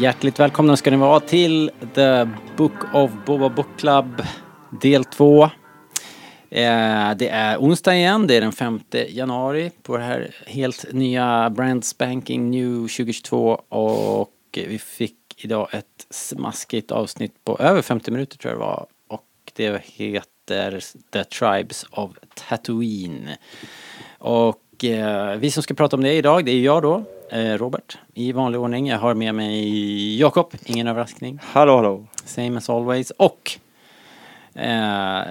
[0.00, 4.22] Hjärtligt välkomna ska ni vara till The Book of Boba Book Club
[4.82, 5.44] del 2.
[5.44, 5.50] Eh,
[7.16, 11.84] det är onsdag igen, det är den 5 januari på det här helt nya Brand
[11.84, 18.52] Spanking New 2022 och vi fick idag ett smaskigt avsnitt på över 50 minuter tror
[18.52, 20.80] jag det var och det heter
[21.12, 22.10] The Tribes of
[22.48, 23.28] Tatooine.
[24.18, 28.32] Och eh, vi som ska prata om det idag, det är jag då, Robert, i
[28.32, 28.86] vanlig ordning.
[28.88, 31.38] Jag har med mig Jakob, ingen överraskning.
[31.42, 32.06] Hallå, hallå.
[32.24, 33.10] Same as always.
[33.10, 33.50] Och
[34.54, 35.22] eh,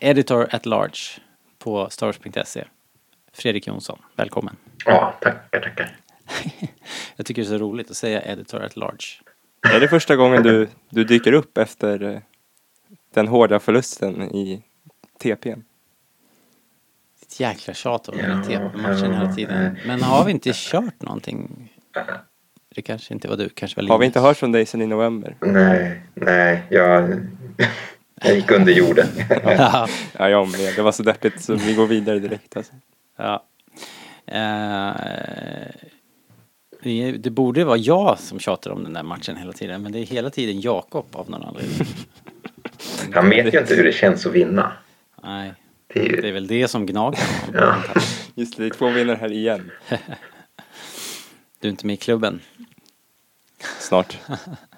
[0.00, 0.98] editor at large
[1.58, 2.64] på stars.se.
[3.32, 4.56] Fredrik Jonsson, välkommen.
[4.84, 5.96] Ja, tackar, tackar.
[7.16, 9.06] Jag tycker det är så roligt att säga editor at large.
[9.74, 12.18] Är det första gången du, du dyker upp efter eh,
[13.14, 14.62] den hårda förlusten i
[15.18, 15.64] TPn?
[17.32, 19.78] Ett jäkla tjat om Ja, den TP-matchen hela tiden.
[19.86, 21.72] Men har vi inte kört någonting?
[22.74, 24.10] Det kanske inte var du, kanske var Har vi Linus.
[24.16, 25.36] inte hört från dig sedan i november?
[25.40, 27.20] Nej, nej, jag,
[28.22, 29.06] jag gick under jorden.
[29.44, 29.88] Ja,
[30.18, 30.72] Ja, jag med.
[30.76, 32.72] Det var så deppigt så vi går vidare direkt alltså.
[33.16, 33.44] ja.
[36.82, 39.98] Det- det borde vara jag som tjatar om den där matchen hela tiden, men det
[39.98, 41.86] är hela tiden Jakob av någon anledning.
[43.12, 44.72] Han vet ju inte hur det känns att vinna.
[45.22, 45.52] Nej,
[45.94, 47.20] Det är det är ju, väl det som gnager
[47.54, 47.82] ja.
[48.34, 49.70] Just det, det är två vinnare här igen.
[51.60, 52.40] Du är inte med i klubben.
[53.78, 54.18] Snart.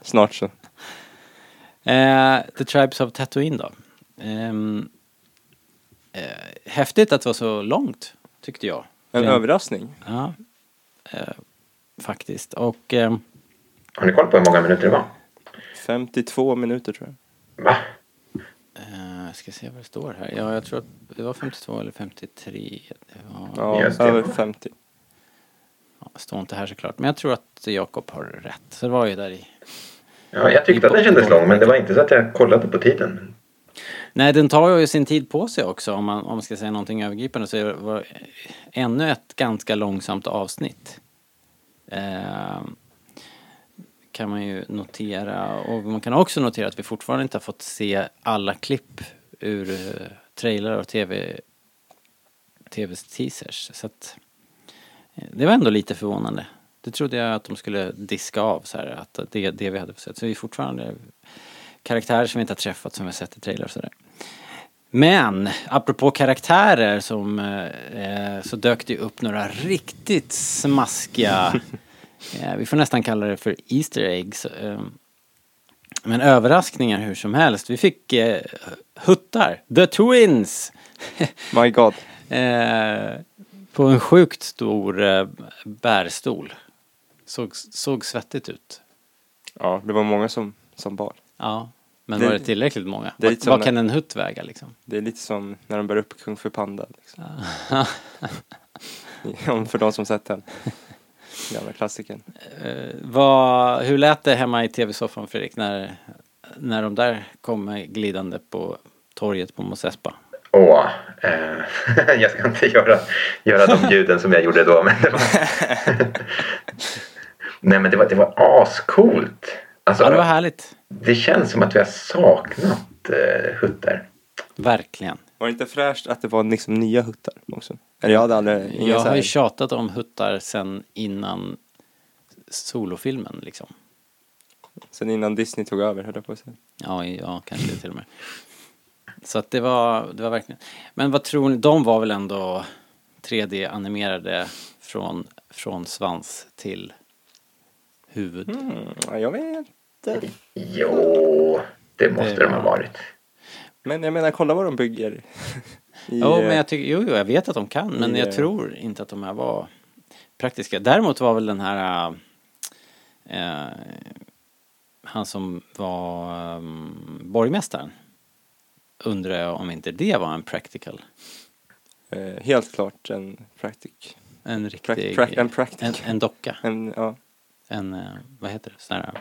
[0.03, 0.45] Snart så.
[1.91, 3.71] Eh, The Tribes of Tatooine då.
[4.21, 4.89] Ehm,
[6.13, 6.23] eh,
[6.67, 8.85] häftigt att det var så långt, tyckte jag.
[9.13, 9.95] En Rent- överraskning.
[10.07, 10.35] Ja,
[11.11, 11.21] eh,
[12.03, 12.55] faktiskt.
[12.55, 13.21] Och ehm,
[13.95, 15.05] Har ni koll på hur många minuter det var?
[15.87, 17.15] 52 minuter tror
[17.57, 17.65] jag.
[17.65, 17.77] Va?
[19.35, 20.35] Jag ska se vad det står här.
[20.37, 20.85] Ja, jag tror att
[21.17, 22.81] det var 52 eller 53.
[22.91, 24.69] Det, var, Ja, över 50.
[26.01, 26.99] ja, det står inte här såklart.
[26.99, 28.63] Men jag tror att Jakob har rätt.
[28.69, 29.47] Så det var ju där i...
[30.31, 32.69] Ja, jag tyckte att den kändes lång, men det var inte så att jag kollade
[32.69, 33.35] på tiden.
[34.13, 36.71] Nej, den tar ju sin tid på sig också om man, om man ska säga
[36.71, 37.49] någonting övergripande.
[37.49, 38.05] Så det var
[38.73, 41.01] ännu ett ganska långsamt avsnitt.
[41.87, 42.63] Eh,
[44.13, 45.61] kan man ju notera.
[45.61, 49.01] Och man kan också notera att vi fortfarande inte har fått se alla klipp
[49.41, 51.41] ur uh, trailrar och tv,
[52.71, 53.71] tv-teasers.
[53.75, 54.17] Så att
[55.15, 56.47] eh, det var ändå lite förvånande.
[56.81, 59.93] Det trodde jag att de skulle diska av så här, att det, det vi hade
[59.93, 60.19] fått sett.
[60.19, 60.95] Så vi är fortfarande
[61.83, 63.91] karaktärer som vi inte har träffat som vi har sett i trailrar och sådär.
[64.91, 71.61] Men apropå karaktärer som eh, så dök det upp några riktigt smaskiga,
[72.41, 74.45] eh, vi får nästan kalla det för Easter eggs.
[74.45, 74.81] Eh,
[76.05, 77.71] men överraskningar hur som helst.
[77.71, 78.41] Vi fick eh,
[79.07, 80.73] huttar, The Twins!
[81.55, 81.95] My God.
[82.29, 83.21] eh,
[83.73, 85.29] på en sjukt stor eh,
[85.65, 86.53] bärstol.
[87.27, 88.81] Såg, såg svettigt ut.
[89.61, 91.13] Ja, det var många som, som bar.
[91.37, 91.71] Ja,
[92.07, 93.13] men Det- var det tillräckligt många?
[93.19, 94.75] det är Vad, som vad när- kan en hutt väga liksom?
[94.85, 96.87] Det är lite som när de bär upp Kung för Panda.
[96.97, 97.25] Liksom.
[99.49, 100.43] Om för de som sett den.
[101.55, 102.23] Gamla klassikern.
[103.03, 105.97] Vad, hur lät det hemma i tv-soffan Fredrik när,
[106.57, 108.77] när de där kom glidande på
[109.15, 110.15] torget på Mos Espa?
[110.53, 110.87] Åh,
[111.23, 111.57] eh,
[112.21, 112.99] jag ska inte göra,
[113.45, 114.83] göra de ljuden som jag gjorde då.
[114.83, 115.21] Men det var,
[117.61, 119.47] nej, men det var, det var ascoolt.
[119.85, 120.77] Alltså, Ja, det var härligt.
[120.89, 124.09] det känns som att vi har saknat eh, huttar.
[124.57, 125.19] Verkligen.
[125.39, 127.77] Var det inte fräscht att det var liksom nya huttar också?
[128.05, 128.83] Eller jag hade aldrig...
[128.83, 131.57] Jag har ju tjatat om huttar sen innan
[132.49, 133.67] solofilmen liksom.
[134.91, 136.57] Sen innan Disney tog över höll jag på att säga.
[136.77, 138.05] Ja, ja kanske det till och med.
[139.23, 140.59] Så att det var, det var verkligen...
[140.95, 141.57] Men vad tror ni?
[141.57, 142.65] De var väl ändå
[143.23, 144.47] 3D-animerade
[144.81, 146.93] från, från svans till
[148.09, 148.49] huvud?
[148.51, 149.67] Mm, ja, jag vet
[150.07, 150.29] inte.
[150.55, 151.61] Jo,
[151.97, 152.97] det måste Det de ha var- varit.
[153.83, 155.23] Men jag menar, kolla vad de bygger.
[156.09, 158.19] I, Jo, men eh, jag tycker, jo, jo, jag vet att de kan, men i,
[158.19, 159.67] jag eh, tror inte att de här var
[160.39, 160.79] praktiska.
[160.81, 162.15] Däremot var väl den här
[163.25, 163.67] eh,
[165.03, 167.93] han som var um, borgmästaren.
[169.05, 171.01] Undrar jag om inte det var en practical.
[172.11, 174.17] eh, helt klart en praktik.
[174.43, 174.95] En riktig...
[174.95, 175.83] Prac- prac- en practic.
[175.83, 176.57] en, en docka.
[176.63, 177.17] En, ja.
[177.69, 178.01] En, eh,
[178.41, 179.21] vad heter det, sån här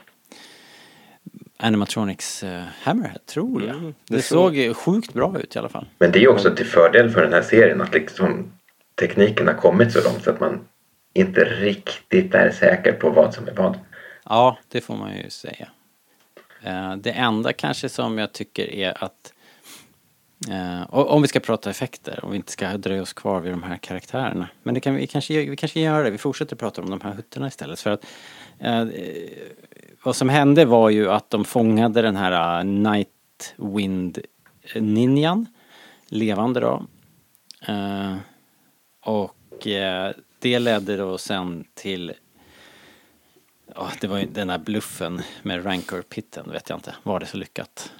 [1.63, 3.75] animatronics eh, hammerhead, tror jag.
[3.75, 5.86] Mm, det det såg ju sjukt bra ut i alla fall.
[5.98, 8.51] Men det är ju också till fördel för den här serien att liksom
[9.00, 10.60] tekniken har kommit så långt så att man
[11.13, 13.80] inte riktigt är säker på vad som är vad.
[14.25, 15.68] Ja, det får man ju säga.
[16.63, 19.33] Eh, Det enda kanske som jag tycker är att
[20.50, 23.51] eh, och om vi ska prata effekter, om vi inte ska dröja oss kvar vid
[23.54, 24.48] de här karaktärerna.
[24.63, 27.13] Men det kan vi kanske, vi kanske gör det, vi fortsätter prata om de här
[27.13, 27.80] huttarna istället.
[27.80, 28.06] För att
[30.03, 34.19] vad som hände var ju att de fångade den här uh, Nightwind
[34.75, 35.45] ninjan,
[36.07, 36.83] levande då.
[37.67, 38.15] Eh,
[39.03, 42.13] och eh, det ledde då sen till
[43.75, 46.95] Ja, det var ju den där bluffen med Rancor-pitten, vet jag inte.
[47.03, 47.91] Var det så lyckat?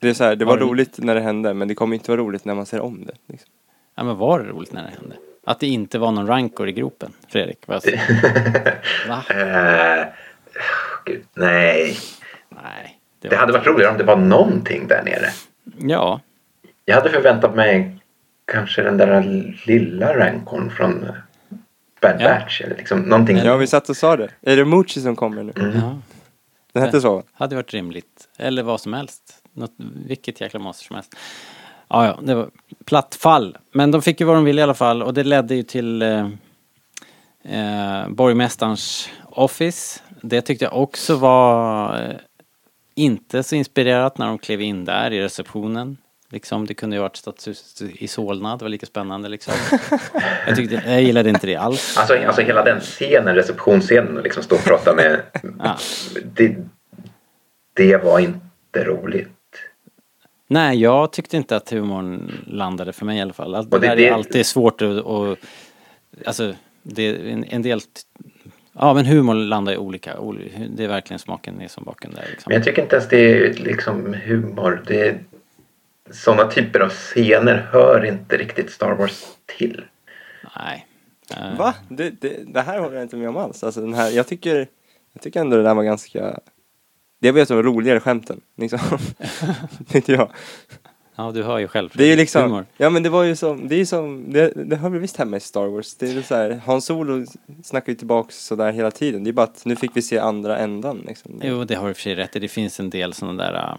[0.00, 1.94] Det är så här, det var Var det- roligt när det hände men det kommer
[1.96, 3.14] inte vara roligt när man ser om det.
[3.26, 3.50] Liksom.
[3.94, 5.16] Ja, men var det roligt när det hände?
[5.44, 7.58] Att det inte var någon Rancor i gropen, Fredrik?
[7.66, 7.82] Vad
[9.08, 9.22] Va?
[11.04, 11.96] Gud, nej,
[12.48, 13.00] Nej.
[13.20, 15.30] det var hade varit roligare om det var någonting där nere.
[15.78, 16.20] Ja.
[16.84, 17.96] Jag hade förväntat mig
[18.52, 19.22] kanske den där
[19.66, 21.06] lilla rankorn från
[22.00, 22.28] Bad Ja.
[22.28, 22.60] Batch.
[22.60, 23.36] Eller liksom någonting.
[23.36, 24.28] Ja, vi satt och sa det.
[24.42, 25.52] Är det Mucci som kommer nu?
[25.56, 25.98] ja.
[26.72, 27.22] Den hette så?
[27.32, 28.28] Hade varit rimligt.
[28.38, 29.22] Eller vad som helst.
[29.52, 29.72] Något,
[30.06, 31.16] vilket jäkla monster som helst.
[31.88, 32.48] Ja, ja, det var
[32.84, 33.56] platt fall.
[33.72, 36.02] Men de fick ju vad de ville i alla fall och det ledde ju till
[36.02, 36.28] eh,
[37.44, 40.00] eh, borgmästarens office.
[40.20, 42.16] Det tyckte jag också var eh,
[42.94, 45.96] inte så inspirerat när de klev in där i receptionen.
[46.30, 49.54] Liksom, det kunde ju varit stadshuset i Solna, det var lika spännande liksom.
[50.46, 51.96] jag, tyckte, jag gillade inte det alls.
[51.98, 55.20] Alltså, alltså hela den scenen, receptionsscenen och liksom stå och prata med.
[55.58, 55.76] Ja.
[56.34, 56.56] det,
[57.72, 59.28] det var inte roligt.
[60.48, 63.54] Nej, jag tyckte inte att humorn landade för mig i alla fall.
[63.54, 65.00] Allt det, det- är alltid svårt att...
[65.04, 65.36] Och,
[66.26, 67.80] alltså, det är en, en del...
[68.78, 70.16] Ja, men humor landar ju olika.
[70.16, 72.44] Oli- Det är verkligen smaken är som baken där liksom.
[72.50, 74.82] Men jag tycker inte ens det är liksom humor.
[74.86, 75.18] Det är,
[76.10, 79.24] sådana typer av scener hör inte riktigt Star Wars
[79.58, 79.84] till.
[80.56, 80.86] Nej.
[81.36, 81.74] Eh, Va?
[81.88, 83.64] Det, det, det här håller jag inte med om alls.
[83.64, 84.68] Alltså den här, jag tycker,
[85.12, 86.38] jag tycker ändå det där var ganska...
[87.20, 88.40] Det var ett av de roligare skämten.
[88.56, 88.78] Liksom.
[89.88, 90.30] Tyckte jag.
[91.16, 91.90] Ja, du hör ju själv.
[91.94, 92.66] Det är ju liksom, Humor.
[92.76, 95.16] ja men det var ju som, det är ju som, det, det hör väl visst
[95.16, 95.94] hemma i Star Wars.
[95.94, 97.24] Det är väl så här, Hans Solo
[97.64, 99.24] snackar ju tillbaks sådär hela tiden.
[99.24, 101.40] Det är bara att nu fick vi se andra ändan liksom.
[101.44, 102.38] Jo, det har du i och för sig rätt i.
[102.38, 103.76] Det finns en del sådana där...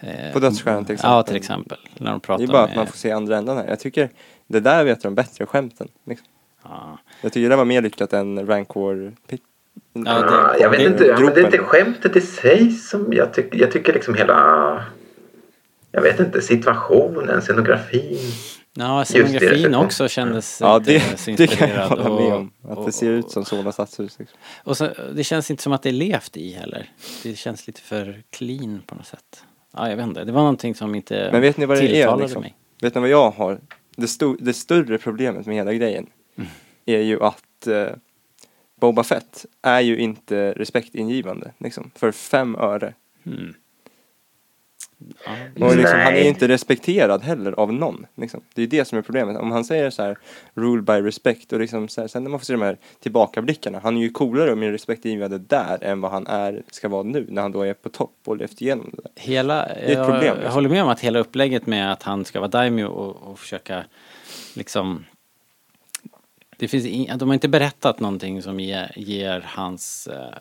[0.00, 1.16] eh, På Dödsstjärnan till exempel.
[1.16, 1.78] Ja, till exempel.
[1.98, 2.70] När de pratar Det är bara med...
[2.70, 3.66] att man får se andra ändan här.
[3.68, 4.10] Jag tycker
[4.46, 5.88] det där av de bättre skämten.
[6.06, 6.26] Liksom.
[6.64, 6.98] ja.
[7.20, 9.42] Jag tycker det var mer lyckat än Rancor Pit.
[9.92, 13.12] Ja, det- jag vet det- inte, ja, men det är inte skämtet i sig som
[13.12, 13.58] jag tycker.
[13.58, 14.82] Jag tycker liksom hela...
[15.96, 18.18] Jag vet inte, situationen, scenografin.
[18.74, 21.88] Ja, Just det, scenografin också kändes Ja, inte det, så det kan jag inspirerad.
[21.88, 22.50] hålla med om.
[22.62, 24.18] Att det och- ser ut som Solna stadshus.
[24.18, 24.38] Liksom.
[24.64, 26.90] Och så, det känns inte som att det är levt i heller.
[27.22, 29.44] Det känns lite för clean på något sätt.
[29.72, 30.24] Ja, jag vet inte.
[30.24, 31.88] Det var någonting som inte Men vet ni vad det är?
[31.88, 32.42] tilltalade Liksom?
[32.42, 32.54] mig.
[32.82, 33.58] Vet ni vad jag har?
[33.96, 36.06] Det, sto- det större problemet med hela grejen
[36.38, 36.48] Mm.
[36.86, 37.86] är ju att eh,
[38.80, 41.50] Boba Fett är ju inte respektingivande.
[41.58, 42.94] Liksom, för fem öre.
[43.26, 43.54] Mm.
[45.24, 48.06] Ja, Och liksom, han är inte respekterad heller av någon.
[48.14, 48.40] Liksom.
[48.54, 49.36] Det är det som är problemet.
[49.36, 50.18] Om han säger så här,
[50.54, 53.78] rule by respect och liksom så här, sen när man får se de här tillbakablickarna.
[53.82, 57.26] Han är ju coolare och mer respektingivande där än vad han är, ska vara nu
[57.28, 59.10] när han då är på topp och levt igenom det där.
[59.16, 60.52] hela, ett jag, problem, jag liksom.
[60.52, 63.84] håller med om att hela upplägget med att han ska vara daimyo och, och försöka
[64.54, 65.04] liksom
[66.58, 70.38] det finns in, de har inte berättat någonting som ger, ger hans eh,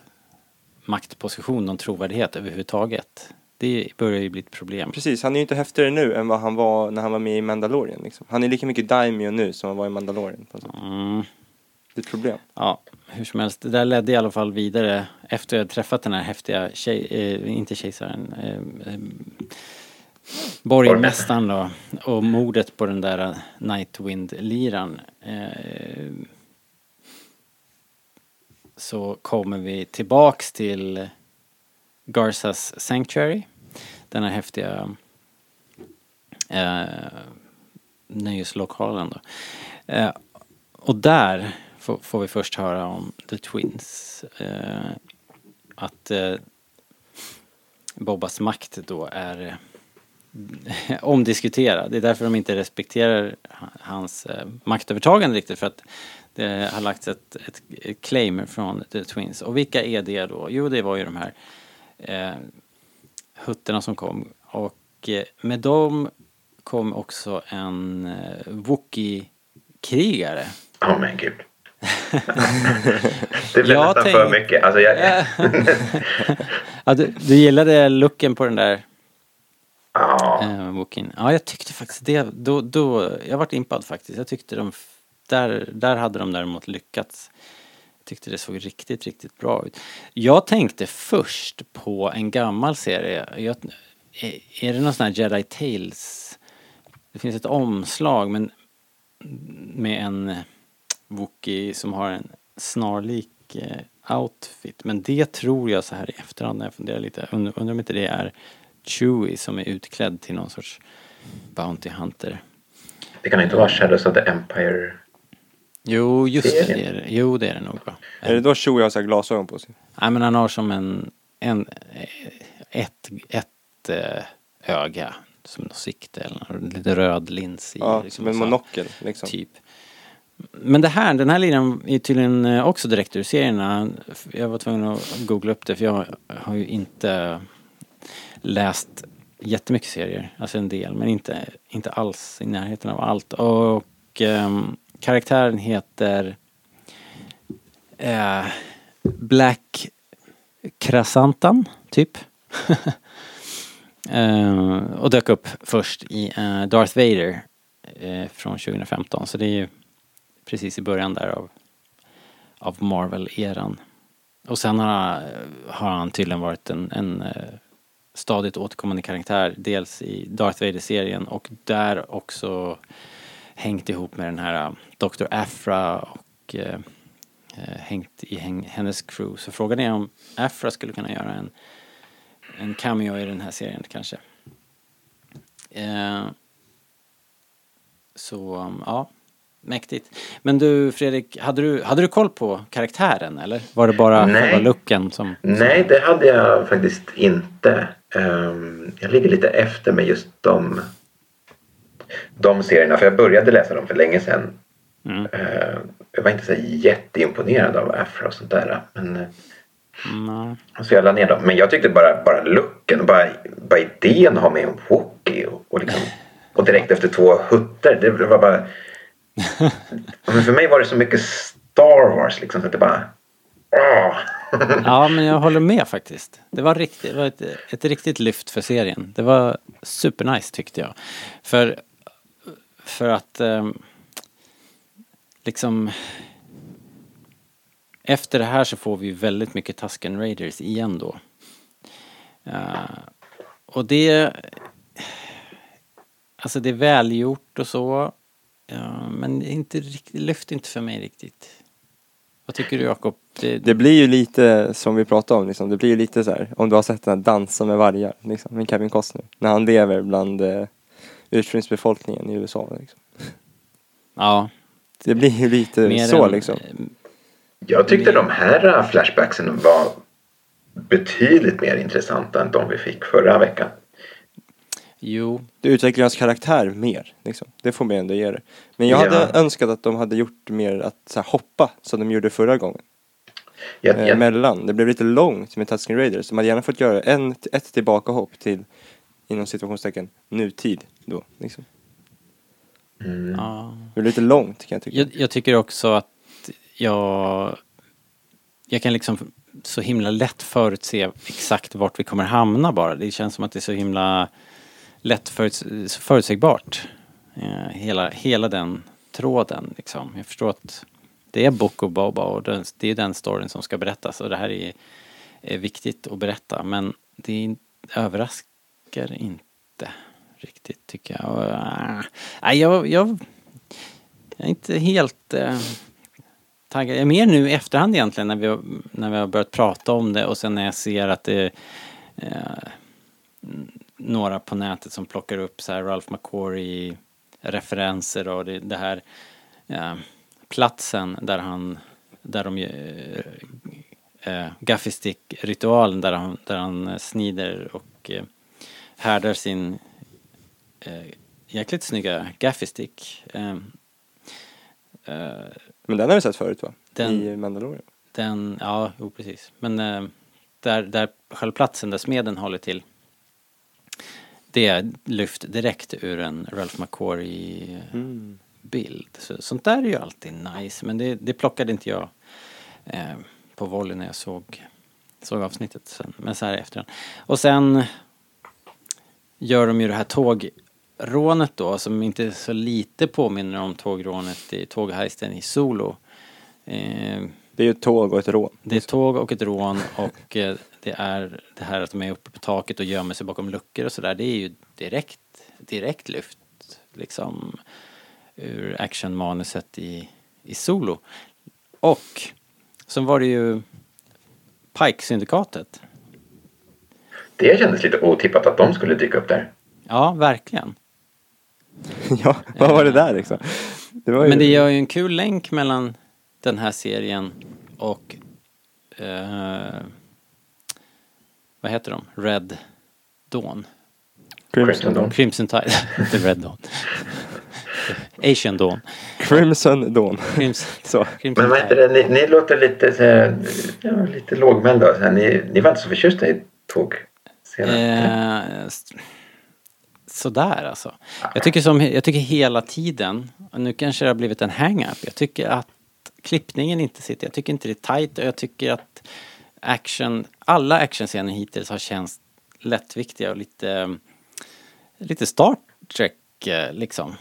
[0.85, 3.33] maktposition någon trovärdighet överhuvudtaget.
[3.57, 4.91] Det börjar ju bli ett problem.
[4.91, 7.37] Precis, han är ju inte häftigare nu än vad han var när han var med
[7.37, 8.01] i Mandalorian.
[8.03, 8.25] Liksom.
[8.29, 10.45] Han är lika mycket daimyo nu som han var i Mandalorian.
[10.51, 10.59] på.
[10.83, 11.23] Mm.
[11.93, 12.37] Det är ett problem.
[12.53, 13.61] Ja, hur som helst.
[13.61, 17.57] Det där ledde i alla fall vidare efter jag träffat den här häftiga tjej, eh,
[17.57, 18.99] inte kejsaren, eh, eh,
[20.63, 21.69] borgmästaren då.
[22.05, 25.01] Och mordet på den där Nightwind-liran.
[25.21, 26.11] Eh,
[28.77, 31.09] så kommer vi tillbaks till
[32.05, 33.43] Garzas Sanctuary.
[34.09, 34.95] Den här häftiga
[36.49, 36.85] eh,
[38.07, 39.19] nöjeslokalen då.
[39.93, 40.11] Eh,
[40.71, 44.25] och där får, får vi först höra om The Twins.
[44.37, 44.91] Eh,
[45.75, 46.33] att eh,
[47.95, 49.57] Bobbas makt då är
[50.89, 51.91] eh, omdiskuterad.
[51.91, 53.35] Det är därför de inte respekterar
[53.79, 55.81] hans eh, maktövertagande riktigt för att
[56.33, 59.41] det har lagts ett, ett, ett claim från The Twins.
[59.41, 60.47] Och vilka är det då?
[60.49, 61.33] Jo, det var ju de här
[61.97, 62.33] eh,
[63.45, 64.33] hutterna som kom.
[64.41, 66.09] Och eh, med dem
[66.63, 70.43] kom också en eh, Wookie-krigare.
[70.81, 71.33] Åh men gud.
[73.53, 74.63] det blev Jag nästan tänk- för mycket.
[74.63, 74.97] Alltså, jag,
[76.85, 78.85] ja, du, du gillade looken på den där
[79.93, 80.71] ja.
[80.71, 81.13] Wookien?
[81.17, 82.27] Ja, jag tyckte faktiskt det.
[82.33, 84.17] Då, då, jag vart impad faktiskt.
[84.17, 84.71] Jag tyckte de,
[85.29, 87.31] där, där hade de däremot lyckats.
[88.05, 89.79] Tyckte det såg riktigt, riktigt bra ut.
[90.13, 93.25] Jag tänkte först på en gammal serie.
[93.37, 93.55] Jag,
[94.11, 96.39] är, är det någon sån här Jedi Tales?
[97.11, 98.51] Det finns ett omslag men
[99.73, 100.35] med en
[101.07, 104.83] Wookie som har en snarlik eh, outfit.
[104.83, 107.27] Men det tror jag så här i efterhand när jag funderar lite.
[107.31, 108.33] Undrar, undrar om inte det är
[108.83, 110.79] Chewie som är utklädd till någon sorts
[111.55, 112.43] Bounty Hunter.
[113.21, 114.93] Det kan inte vara Shadows of the Empire.
[115.87, 116.73] Jo, just det.
[116.73, 117.05] Det är det.
[117.07, 117.79] Jo, det är det nog.
[117.85, 117.95] Va?
[118.21, 119.75] Är det då Chewie har så här glasögon på sig?
[120.01, 121.67] Nej, men han har som en, en
[122.71, 124.23] ett, ett eh,
[124.75, 127.79] öga som något sikte eller något, lite röd lins i.
[127.79, 129.29] Ja, liksom, som en monokel liksom.
[129.29, 129.49] Typ.
[130.51, 133.89] Men det här, den här linan är tydligen eh, också direkt ur serierna.
[134.31, 137.41] Jag var tvungen att googla upp det för jag har ju inte
[138.41, 139.03] läst
[139.39, 143.33] jättemycket serier, alltså en del, men inte, inte alls i närheten av allt.
[143.33, 146.37] Och ehm, karaktären heter
[147.97, 148.45] eh,
[149.03, 149.89] Black
[150.77, 152.17] Krasantan, typ.
[154.09, 157.41] eh, och dök upp först i eh, Darth Vader
[157.83, 159.67] eh, från 2015, så det är ju
[160.45, 161.49] precis i början där av,
[162.59, 163.79] av Marvel-eran.
[164.47, 165.23] Och sen har,
[165.67, 167.53] har han tydligen varit en, en eh,
[168.13, 172.77] stadigt återkommande karaktär, dels i Darth Vader-serien och där också
[173.55, 175.25] hängt ihop med den här uh, Dr.
[175.31, 176.79] Afra och eh,
[177.79, 178.35] hängt i
[178.67, 179.41] hennes crew.
[179.41, 181.49] Så frågan är om Afra skulle kunna göra en,
[182.59, 184.17] en cameo i den här serien kanske.
[185.71, 186.25] Eh,
[188.15, 189.09] så um, ja,
[189.61, 190.09] mäktigt.
[190.41, 193.61] Men du Fredrik, hade du, hade du koll på karaktären eller?
[193.73, 194.41] Var det bara Nej.
[194.41, 195.35] själva looken som...
[195.41, 197.87] Nej, det hade jag faktiskt inte.
[198.15, 200.81] Ehm, jag ligger lite efter med just de,
[202.37, 202.97] de serierna.
[202.97, 204.59] För jag började läsa dem för länge sedan.
[205.05, 205.27] Mm.
[205.31, 205.79] Ehm,
[206.11, 208.81] jag var inte så jätteimponerad av Afro och sånt där.
[208.93, 209.27] Men, eh,
[210.03, 211.41] Mm, så jag la ner dem.
[211.43, 213.27] Men jag tyckte bara, bara looken och bara,
[213.69, 216.01] bara idén att ha med en Wookie och, och, liksom,
[216.53, 217.97] och direkt efter två hutter.
[218.01, 218.65] Det var bara...
[220.25, 223.03] Men för mig var det så mycket Star Wars liksom så att det bara...
[223.71, 224.15] Åh.
[224.85, 226.39] Ja, men jag håller med faktiskt.
[226.51, 229.13] Det var, riktigt, det var ett, ett riktigt lyft för serien.
[229.15, 230.93] Det var supernice tyckte jag.
[231.43, 231.79] För,
[232.85, 233.71] för att eh,
[235.43, 235.89] liksom
[238.03, 241.15] efter det här så får vi väldigt mycket Tusken Raiders igen då.
[242.47, 242.99] Uh,
[243.65, 244.33] och det
[246.35, 248.11] Alltså det är välgjort och så.
[248.71, 251.49] Uh, men det inte riktigt, lyft inte för mig riktigt.
[252.45, 253.15] Vad tycker du Jakob?
[253.41, 255.69] Det, Det blir ju lite som vi pratade om liksom.
[255.69, 258.13] Det blir ju lite så här, om du har sett den här Dansa med vargar
[258.21, 259.25] liksom, med Kevin Costner.
[259.39, 260.67] När han lever bland eh,
[261.31, 262.99] ursprungsbefolkningen i USA liksom.
[264.15, 264.49] ja,
[265.03, 266.59] Det blir ju lite mer så än- liksom.
[267.67, 269.87] Jag tyckte de här äh, flashbacksen var
[270.73, 273.67] betydligt mer intressanta än de vi fick förra veckan.
[274.99, 277.47] Jo, Det utvecklar hans karaktär mer liksom.
[277.63, 278.41] Det får man ändå ge det.
[278.77, 279.09] Men jag Ja.
[279.19, 282.57] hade önskat att de hade gjort mer att så här, hoppa som de gjorde förra
[282.57, 282.81] gången.
[283.81, 284.65] Jag, Eh, jag, mellan.
[284.65, 286.29] Det blev lite långt med Tusken Raiders.
[286.29, 288.63] De hade gärna fått göra en, ett tillbakahopp till
[289.27, 291.65] inom situationstecken nutid då liksom.
[293.01, 293.77] mm, ja.
[293.95, 294.97] Det blev lite långt kan jag tycka.
[294.97, 296.09] Jag, jag tycker också att
[296.77, 297.57] jag...
[298.67, 299.17] Jag kan liksom
[299.63, 302.95] så himla lätt förutse exakt vart vi kommer hamna bara.
[302.95, 304.29] Det känns som att det är så himla
[305.01, 306.87] lätt föruts, förutsägbart.
[307.35, 310.13] Eh, hela, hela den tråden liksom.
[310.17, 310.85] Jag förstår att
[311.31, 314.29] det är Book of Boba och den, det är den storyn som ska berättas och
[314.29, 314.73] det här är,
[315.41, 317.55] är viktigt att berätta men det är,
[318.97, 319.91] överraskar inte
[320.37, 321.31] riktigt tycker jag.
[321.31, 321.43] Och,
[322.49, 323.27] äh, jag, jag,
[324.37, 325.59] jag är inte helt äh,
[326.67, 326.95] taggad.
[326.95, 328.61] Jag är mer nu i efterhand egentligen när vi, har,
[328.91, 331.51] när vi har börjat prata om det och sen när jag ser att det
[332.15, 332.31] äh,
[333.97, 336.97] några på nätet som plockar upp så här Ralph McQuarrie
[337.41, 339.01] referenser och det, det här
[339.67, 339.95] eh,
[340.49, 341.79] platsen där han
[342.21, 343.19] där de äh, äh,
[344.25, 348.23] eh, eh, Gaffy Stick ritualen där han, där han snider och eh,
[348.97, 349.79] härdar sin
[350.79, 351.05] eh,
[351.47, 353.23] jäkligt snygga Gaffy Stick.
[353.33, 353.55] Eh,
[355.87, 356.73] Men den har vi sett förut va?
[356.93, 357.81] Den- I Mandalorian.
[358.11, 359.51] den, ja, jo precis.
[359.59, 360.03] Men eh,
[360.59, 362.83] där, där själva platsen där smeden håller till.
[364.51, 368.39] Det är lyft direkt ur en Ralph McQuarrie eh, Mm.
[368.61, 369.07] bild.
[369.19, 370.85] Så, sånt där är ju alltid nice.
[370.85, 372.09] Men det, det plockade inte jag
[372.85, 373.15] eh,
[373.55, 374.63] på volley när jag såg,
[375.21, 376.13] såg avsnittet sen.
[376.17, 376.87] Men så här i efterhand.
[377.17, 377.83] Och sen
[379.37, 384.65] gör de ju det här tågrånet då som inte så lite påminner om tågrånet i
[384.65, 385.95] tåghajsten i Solo.
[386.65, 388.57] Eh, Det är ju ett tåg och ett rån.
[388.63, 392.01] det är ett tåg och ett rån och eh, det är det här att de
[392.01, 394.15] är uppe på taket och gömmer sig bakom luckor och sådär.
[394.15, 395.19] Det är ju direkt,
[395.59, 396.37] direkt lyft
[396.93, 397.57] liksom
[398.35, 400.09] ur actionmanuset i,
[400.43, 400.99] i Solo.
[401.79, 402.21] Och
[402.87, 403.61] Sen var det ju
[404.73, 405.81] Pike-syndikatet.
[407.35, 409.51] Det kändes lite otippat att de skulle dyka upp där.
[409.87, 410.75] Ja, verkligen.
[412.23, 413.37] ja, vad var det där liksom?
[413.93, 414.29] Det var ju...
[414.29, 415.97] Men det gör ju en kul länk mellan
[416.43, 417.31] den här serien
[417.77, 418.15] och
[418.97, 419.81] eh,
[421.61, 422.05] vad heter de?
[422.15, 422.57] Red
[423.29, 423.65] Dawn.
[424.51, 425.09] Crimson Dawn.
[425.11, 426.57] Crimson Tide, inte Red Dawn.
[428.31, 428.79] Asian Dawn.
[429.19, 430.17] Crimson Dawn.
[430.35, 431.05] Crimson, Så.
[431.19, 433.37] Crimson Men vad heter ni, ni låter lite, så här,
[433.81, 434.93] ja, lite lågmälda.
[434.93, 436.41] Så här, ni, ni var inte så förtjusta i
[437.59, 438.67] Eh,
[440.07, 440.95] sådär alltså.
[441.33, 444.97] Jag tycker, som, jag tycker hela tiden, och nu kanske det har blivit en hang-up,
[445.01, 445.67] jag tycker att
[446.21, 449.07] klippningen inte sitter, jag tycker inte det är tight och jag tycker att
[449.59, 452.19] action, alla actionscener hittills har känts
[452.59, 453.97] lättviktiga och lite,
[454.97, 455.55] lite Star
[455.97, 457.15] Trek eh, liksom.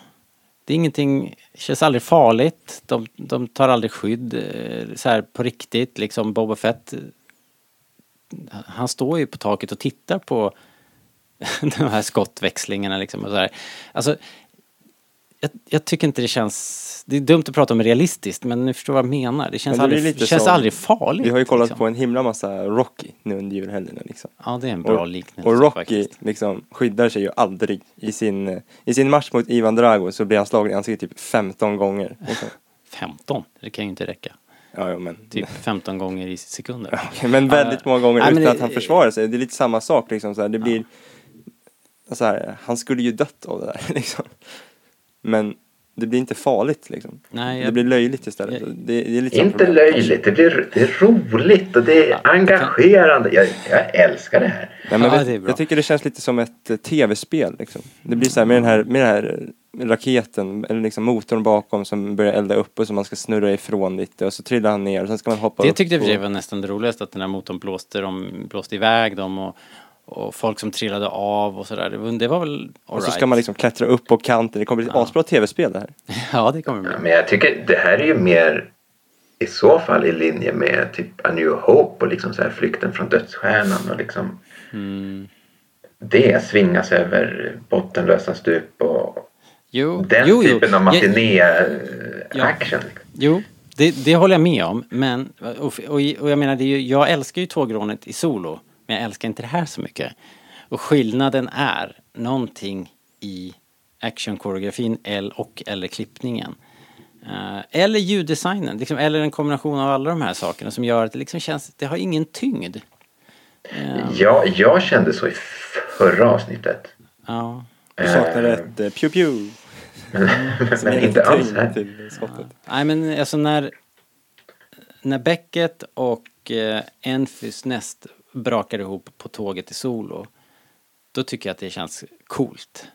[0.64, 5.42] Det är ingenting, känns aldrig farligt, de, de tar aldrig skydd eh, så här på
[5.42, 6.32] riktigt liksom.
[6.32, 6.94] Boba Fett
[8.50, 10.52] han står ju på taket och tittar på
[11.60, 13.48] de här skottväxlingarna liksom och så här.
[13.92, 14.16] Alltså,
[15.40, 16.80] jag, jag tycker inte det känns...
[17.06, 19.50] Det är dumt att prata om realistiskt men ni förstår vad jag menar.
[19.50, 21.26] Det känns, Men det aldrig, känns som- aldrig farligt.
[21.26, 21.78] Vi har ju kollat liksom.
[21.78, 24.30] på en himla massa Rocky nu under julhelgerna liksom.
[24.44, 26.22] Ja, det är en bra Och- liknelse Och Rocky faktiskt.
[26.22, 27.82] liksom skyddar sig ju aldrig.
[27.96, 31.20] I sin, I sin match mot Ivan Drago så blir han slagen i ansiktet typ
[31.20, 32.16] 15 gånger.
[32.28, 32.48] Liksom.
[32.88, 34.32] 15, det kan ju inte räcka.
[34.76, 35.16] Ja, ja, men...
[35.30, 37.00] Typ 15 gånger i sekunder.
[37.28, 39.28] Men väldigt många gånger Nej, men utan det- att han försvarar sig.
[39.28, 40.34] Det är lite samma sak liksom.
[40.34, 40.84] Så här, det blir...
[42.12, 44.24] Så här, han skulle ju dött av det där liksom.
[45.22, 45.54] Men
[45.96, 47.20] det blir inte farligt liksom.
[47.30, 48.60] Nej, Det jag, blir löjligt istället.
[48.60, 49.74] jag- det, det är lite Inte problem.
[49.74, 53.30] löjligt, det, blir, det är roligt och det är Ja, det engagerande.
[53.32, 54.70] Jag, jag älskar det här.
[54.90, 57.82] Nej, men Ja, vet- det jag tycker det känns lite som ett eh, tv-spel liksom.
[58.02, 59.48] Det blir så här med den här, med den här
[59.80, 63.96] raketen, eller liksom motorn bakom som börjar elda upp och som man ska snurra ifrån
[63.96, 65.76] lite och så trillar han ner och sen ska man hoppa det upp.
[65.76, 69.16] tyckte jag och var nästan det roligaste att den här motorn blåste, de, blåste iväg
[69.16, 69.56] dem och,
[70.04, 71.90] och folk som trillade av och sådär.
[71.90, 73.12] Det, var- det var väl Och så alright.
[73.14, 74.58] ska man liksom klättra upp på kanten.
[74.60, 75.02] Det kommer bli ett Ja.
[75.02, 75.90] asbra tv-spel det här.
[76.32, 76.90] Ja, det kommer bli.
[76.92, 78.70] Ja, Men jag tycker det här är ju mer
[79.38, 82.92] i så fall i linje med typ A New Hope och liksom så här flykten
[82.92, 84.38] från dödsstjärnan och liksom
[84.72, 85.28] Mm.
[85.98, 89.23] det svingas över bottenlösa stup och
[89.76, 90.48] Jo, den jo, jo.
[90.48, 91.54] typen av Jag- matiné eh,
[92.34, 92.44] Ja.
[92.44, 92.80] action.
[93.12, 93.42] Jo,
[93.76, 94.84] det, det håller jag med om.
[94.88, 98.60] Men, och, och, och jag menar, det är ju, jag älskar ju tågrånet i solo.
[98.86, 100.12] Men jag älskar inte det här så mycket.
[100.68, 103.54] Och skillnaden är någonting i
[104.00, 106.54] actionkoreografin el- och eller klippningen.
[107.26, 111.12] Eh, eller ljuddesignen, liksom, eller en kombination av alla de här sakerna som gör att
[111.12, 112.76] det liksom känns, det har ingen tyngd.
[113.64, 113.80] Eh,
[114.18, 115.32] Ja, jag kände så i
[115.98, 116.86] förra avsnittet.
[117.26, 117.64] ja.
[117.96, 118.52] Du saknar Eh,
[118.86, 119.50] ett pew.
[120.70, 121.72] Men, Som men är inte alls här.
[121.72, 122.46] till skottet.
[122.68, 123.70] Nej men alltså när,
[125.02, 130.26] när Beckett och eh, Enfys näst brakar ihop på tåget i solo,
[131.12, 132.86] då tycker jag att det känns coolt.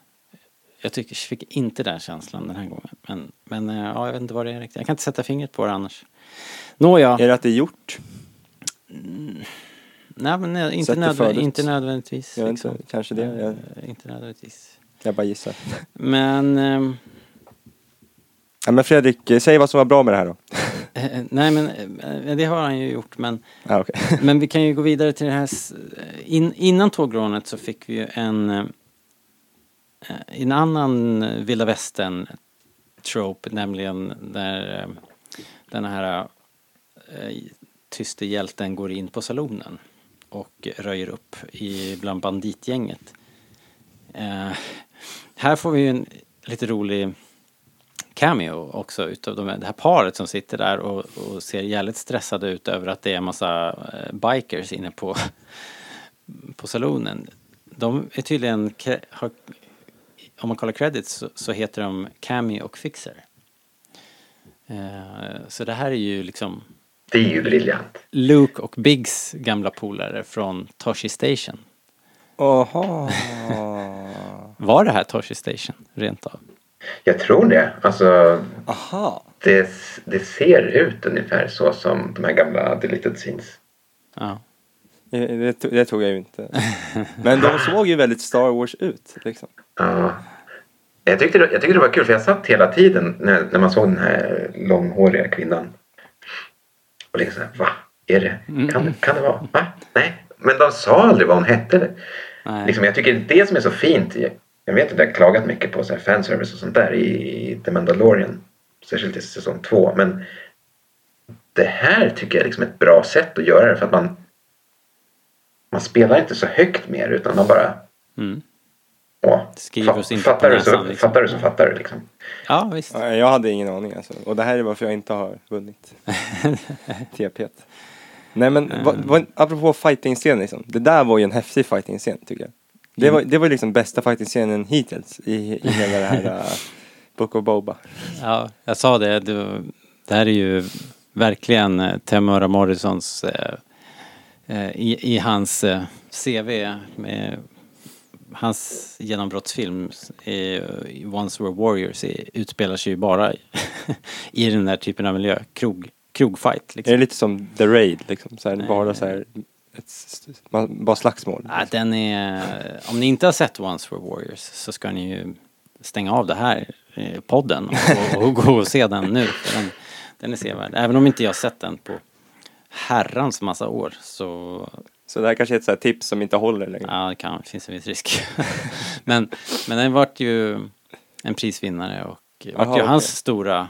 [0.81, 2.87] Jag tycker, fick inte den känslan den här gången.
[3.07, 4.75] Men, men eh, ja, jag vet inte vad det är riktigt.
[4.77, 6.05] Jag kan inte sätta fingret på det annars.
[6.77, 7.97] Nåja, Är det att det är gjort?
[10.07, 11.37] nej men eh, inte, Sätter nödvä- förut.
[11.37, 12.37] inte nödvändigtvis.
[12.37, 12.71] Liksom.
[12.71, 13.21] inte, kanske det.
[13.25, 13.55] Jag,
[13.89, 14.78] Inte nödvändigtvis.
[15.03, 15.55] Jag bara gissar.
[15.93, 16.97] Men, ehm,
[18.65, 20.35] Ja, men Fredrik, eh, säg vad som var bra med det här då.
[20.93, 21.67] eh, nej men
[21.99, 23.95] eh, det har han ju gjort men Ja, okej.
[24.21, 25.49] Men vi kan ju gå vidare till det här.
[26.25, 28.65] In, innan tågrånet så fick vi ju en, eh,
[30.27, 32.27] en annan vilda västern
[33.01, 34.87] trope, nämligen där eh,
[35.71, 36.27] den här
[37.07, 37.35] eh,
[37.89, 39.77] tyste hjälten går in på salonen
[40.29, 43.13] och röjer upp i, bland banditgänget.
[44.13, 44.51] Eh,
[45.35, 46.05] här får vi ju en
[46.45, 47.13] lite rolig
[48.13, 52.49] cameo också utav de, det här paret som sitter där och, och ser jävligt stressade
[52.49, 55.15] ut över att det är en massa eh, bikers inne på,
[56.55, 57.27] på salonen.
[57.65, 58.73] De är tydligen,
[59.09, 59.29] har,
[60.39, 63.25] om man kollar credits så, så heter de Cammy och Fixer.
[64.67, 66.63] Eh, så det här är ju liksom
[67.11, 67.97] Det är ju briljant.
[68.11, 71.59] Luke och Biggs gamla polare från Toshi Station.
[72.37, 73.09] Oha.
[74.61, 76.39] Var det här Toshi Station rent av?
[77.03, 77.73] Jag tror det.
[77.81, 79.23] Alltså, Aha.
[79.43, 79.69] det,
[80.05, 83.45] det ser ut ungefär så som de här gamla deleted scenes.
[84.15, 84.39] Ja.
[85.11, 86.49] Det, det tog jag ju inte.
[87.23, 89.15] Men de såg ju väldigt Star Wars ut.
[89.25, 89.47] Liksom.
[89.79, 90.13] Ja.
[91.03, 93.59] Jag tyckte, det, jag tyckte det var kul för jag satt hela tiden när, när
[93.59, 95.73] man såg den här långhåriga kvinnan.
[97.11, 97.67] Och liksom va?
[98.07, 98.39] Är det?
[98.71, 99.47] Kan, det- kan det vara?
[99.51, 99.65] Va?
[99.93, 100.23] Nej.
[100.37, 101.89] Men de sa aldrig vad hon hette.
[102.65, 104.15] Liksom, jag tycker det som är så fint.
[104.69, 107.59] Jag, vet att jag har klagat mycket på så här fanservice och sånt där i,
[107.65, 108.41] The Mandalorian.
[108.89, 109.93] Särskilt i säsong två.
[109.95, 110.23] Men
[111.53, 114.17] det här tycker jag är liksom ett bra sätt att göra det för att man
[115.71, 117.73] man spelar inte så högt mer utan man bara
[118.17, 118.41] Mm.
[119.25, 120.95] åh, Skriver fa- fattar, du så, liksom.
[121.09, 121.97] fattar du så fattar du liksom.
[122.47, 122.93] Ja, visst.
[122.93, 124.13] Ja, Jag hade ingen aning alltså.
[124.25, 125.93] Och det här är varför jag inte har vunnit.
[127.17, 127.47] TP.
[128.33, 128.83] Nej men Mm.
[128.83, 130.63] vad, vad, apropå fighting-scen liksom.
[130.67, 132.51] Det där var ju en häftig fighting-scen tycker jag.
[132.99, 133.13] Det Mm.
[133.13, 136.51] var, det var liksom bästa fighting-scenen hittills i, i hela det här uh,
[137.17, 137.77] Book of Boba.
[138.21, 139.19] Ja, jag sa det.
[139.19, 139.61] Det,
[140.07, 140.63] det här är ju
[141.13, 143.53] verkligen eh, Temura Morrisons eh,
[144.47, 145.81] eh, i, i hans eh,
[146.23, 147.37] CV med
[148.33, 149.91] hans genombrottsfilm
[150.23, 150.33] i,
[150.87, 153.33] i Once Were Warriors i, utspelar sig ju bara
[154.31, 155.39] i, den här typen av miljö.
[155.53, 156.99] Krog, krogfight Är det liksom.
[156.99, 158.37] lite som The Raid liksom?
[158.37, 159.25] Så här, bara så här,
[159.73, 159.91] ett,
[160.69, 161.45] bara slagsmål.
[161.49, 165.33] Ja, den är, om ni inte har sett Once Were Warriors så ska ni ju
[165.81, 169.27] stänga av det här eh, podden och, och, och gå och se den nu.
[169.53, 169.71] Den,
[170.17, 170.71] den är sevärd.
[170.75, 171.93] Även om inte jag har sett den på
[172.69, 174.69] herrans massa år så
[175.05, 176.85] Så det här kanske är ett så här tips som inte håller längre.
[176.87, 178.21] ja, det kan, finns en viss risk.
[179.03, 179.29] men,
[179.67, 180.59] men den vart ju
[181.23, 183.69] en prisvinnare och vart Jaha, ju hans stora,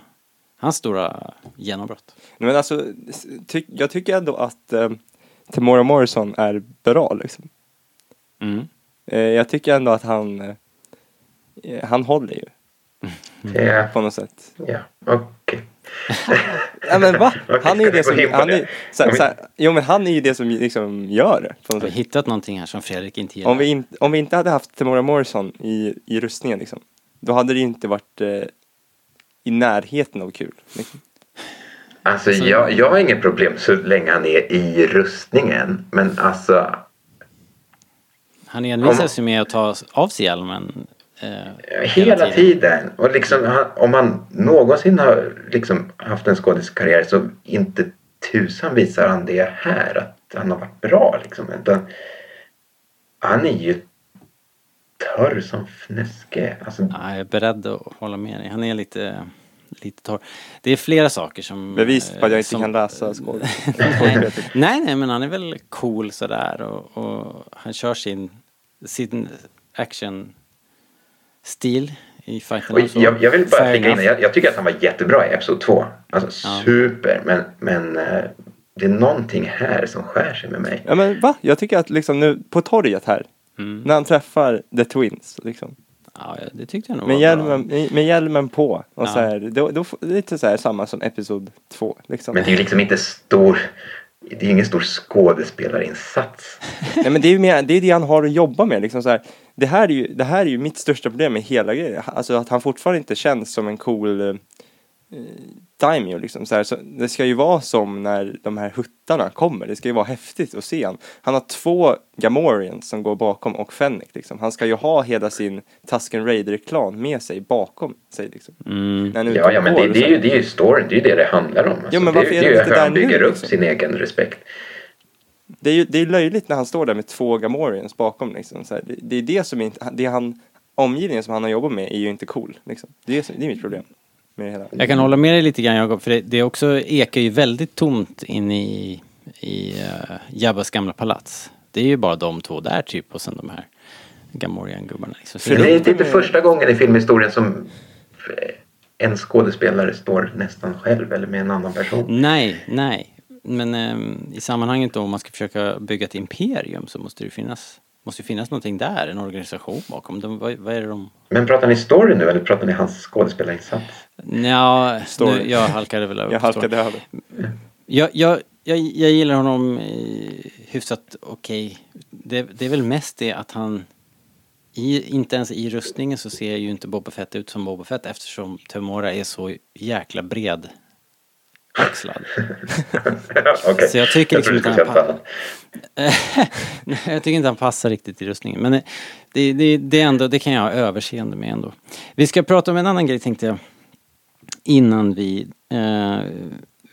[0.57, 2.15] hans stora genombrott.
[2.37, 2.85] Men alltså,
[3.47, 4.89] ty, jag tycker ändå att eh,
[5.51, 7.49] Tamora Morrison är bra liksom.
[8.41, 8.67] Mm.
[9.05, 10.41] Eh, jag tycker ändå att han,
[11.63, 12.43] eh, han håller ju
[13.53, 14.51] Det, på något sätt.
[14.67, 15.61] ja, okej.
[16.89, 17.33] Ja men va?
[17.63, 19.23] Han är ju det vi som, han är, så, vi- så,
[19.57, 21.97] jo men han är ju det som liksom gör det på Har något vi sätt.
[21.99, 23.51] hittat någonting här som Fredrik inte gillar?
[23.51, 26.79] Om vi, in, om vi inte hade haft Tamora Morrison i, i rustningen liksom,
[27.19, 28.43] då hade det ju inte varit eh,
[29.43, 30.53] i närheten av kul.
[30.77, 30.99] Liksom.
[32.03, 35.85] Alltså Så- jag, jag har inget problem så länge han är i rustningen.
[35.91, 36.75] Men alltså
[38.47, 40.87] Han envisas ju med att ta av sig hjälmen.
[41.21, 42.91] Eh, hela tiden.
[42.95, 47.85] Och liksom, han, om han någonsin har liksom haft en skådiskarriär så inte
[48.31, 49.97] tusan visar han det här.
[49.97, 51.45] Att han har varit bra liksom.
[51.61, 51.87] Utan,
[53.19, 53.81] han är ju
[55.15, 56.57] törr som fnöske.
[56.65, 58.47] Alltså, Ja, jag är beredd att hålla med dig.
[58.47, 59.23] Han är lite,
[59.83, 60.19] lite torr.
[60.61, 61.75] Det är flera saker som...
[61.75, 63.41] Bevis på att jag inte som- kan läsa skål.
[63.77, 68.29] nej, nej, nej, men han är väl cool sådär och, och han kör sin,
[68.85, 69.27] sin
[71.43, 71.91] action-stil
[72.25, 72.75] i fighten.
[72.75, 75.33] och jag, jag vill bara flika in, jag, jag tycker att han var jättebra i
[75.33, 75.85] Episod 2.
[76.09, 76.61] Alltså Ja.
[76.65, 77.21] super.
[77.25, 78.23] Men, men eh,
[78.75, 80.83] det är någonting här som skär sig med mig.
[80.85, 81.33] Ja men va?
[81.41, 83.25] Jag tycker att liksom nu på torget här,
[83.59, 83.81] Mm.
[83.85, 85.75] när han träffar The Twins liksom.
[86.19, 87.77] Ja, det tyckte jag nog Med var hjälmen, bra.
[87.91, 89.07] med, hjälmen på och Ja.
[89.07, 92.33] så här, då, då, lite så här samma som Episod 2 liksom.
[92.33, 93.59] Men det är ju liksom inte stor...
[94.29, 96.59] Det är ju ingen stor skådespelarinsats.
[96.95, 99.03] Nej men det är ju mer, det är det han har att jobba med liksom
[99.03, 99.21] så här.
[99.55, 102.03] Det här är ju, det här är ju mitt största problem med hela grejen.
[102.05, 104.35] Alltså att han fortfarande inte känns som en cool eh,
[105.79, 106.45] daimyo liksom.
[106.45, 109.67] Så här, så det ska ju vara som när de här huttarna kommer.
[109.67, 110.97] Det ska ju vara häftigt att se han.
[111.21, 114.39] Han har två Gamorreans som går bakom och Fennec liksom.
[114.39, 118.55] Han ska ju ha hela sin Tusken Raider-klan med sig bakom sig liksom.
[118.65, 119.09] Mm.
[119.09, 120.85] När är Ja, ja men det, det, så är ju, det är ju storyn.
[120.89, 121.71] Det är ju det det handlar om.
[121.71, 123.07] Alltså, Ja, men det, varför är det det är ju inte hur han där nu,
[123.07, 123.49] bygger upp liksom?
[123.49, 124.39] sin egen respekt.
[125.59, 128.65] Det är ju det är löjligt när han står där med två Gamorreans bakom liksom.
[128.65, 130.39] Så här, det, det är det som inte, det han,
[130.75, 132.89] omgivningen som han har jobbat med är ju inte cool liksom.
[133.05, 133.83] Det är, det är mitt problem
[134.39, 134.65] med det hela.
[134.71, 137.75] Jag kan hålla med dig lite grann Jakob, för det, det också ekar ju väldigt
[137.75, 139.01] tomt in i,
[139.39, 141.51] i uh, Jabbas gamla palats.
[141.71, 143.67] Det är ju bara de två där typ och sen de här
[144.31, 145.13] Gamorrean-gubbarna.
[145.19, 145.39] Liksom.
[145.39, 147.69] Så det- är inte första gången i filmhistorien som
[148.97, 152.21] en skådespelare står nästan själv eller med en annan person.
[152.21, 153.15] Nej, nej.
[153.43, 157.29] Men ehm, i sammanhanget då om man ska försöka bygga ett imperium så måste det
[157.29, 160.19] finnas, måste ju finnas någonting där, en organisation bakom.
[160.19, 161.09] De, vad, vad är det de...
[161.29, 163.83] Men pratar ni story nu eller pratar ni hans skådespelarinsats?
[164.23, 165.31] Nja, Story.
[165.31, 167.07] nu, jag halkade väl över Jag halkade över.
[167.85, 171.77] Jag, jag, jag, jag gillar honom eh, hyfsat okej.
[172.09, 173.85] Det, det är väl mest det att han
[174.73, 178.05] i, inte ens i rustningen så ser ju inte Boba Fett ut som Boba Fett
[178.05, 180.69] eftersom Temora är så jäkla bred
[181.79, 182.23] axlad.
[183.67, 183.87] Okej.
[183.89, 185.15] Så jag tycker liksom inte han.
[185.95, 186.13] Nej,
[187.13, 188.61] jag tycker inte han passar riktigt i rustningen.
[188.61, 188.71] Men
[189.33, 191.73] det, det, det, är ändå, det kan jag ha överseende med ändå.
[192.15, 193.57] Vi ska prata om en annan grej tänkte jag.
[194.63, 195.47] Innan vi...
[195.71, 196.19] Eh,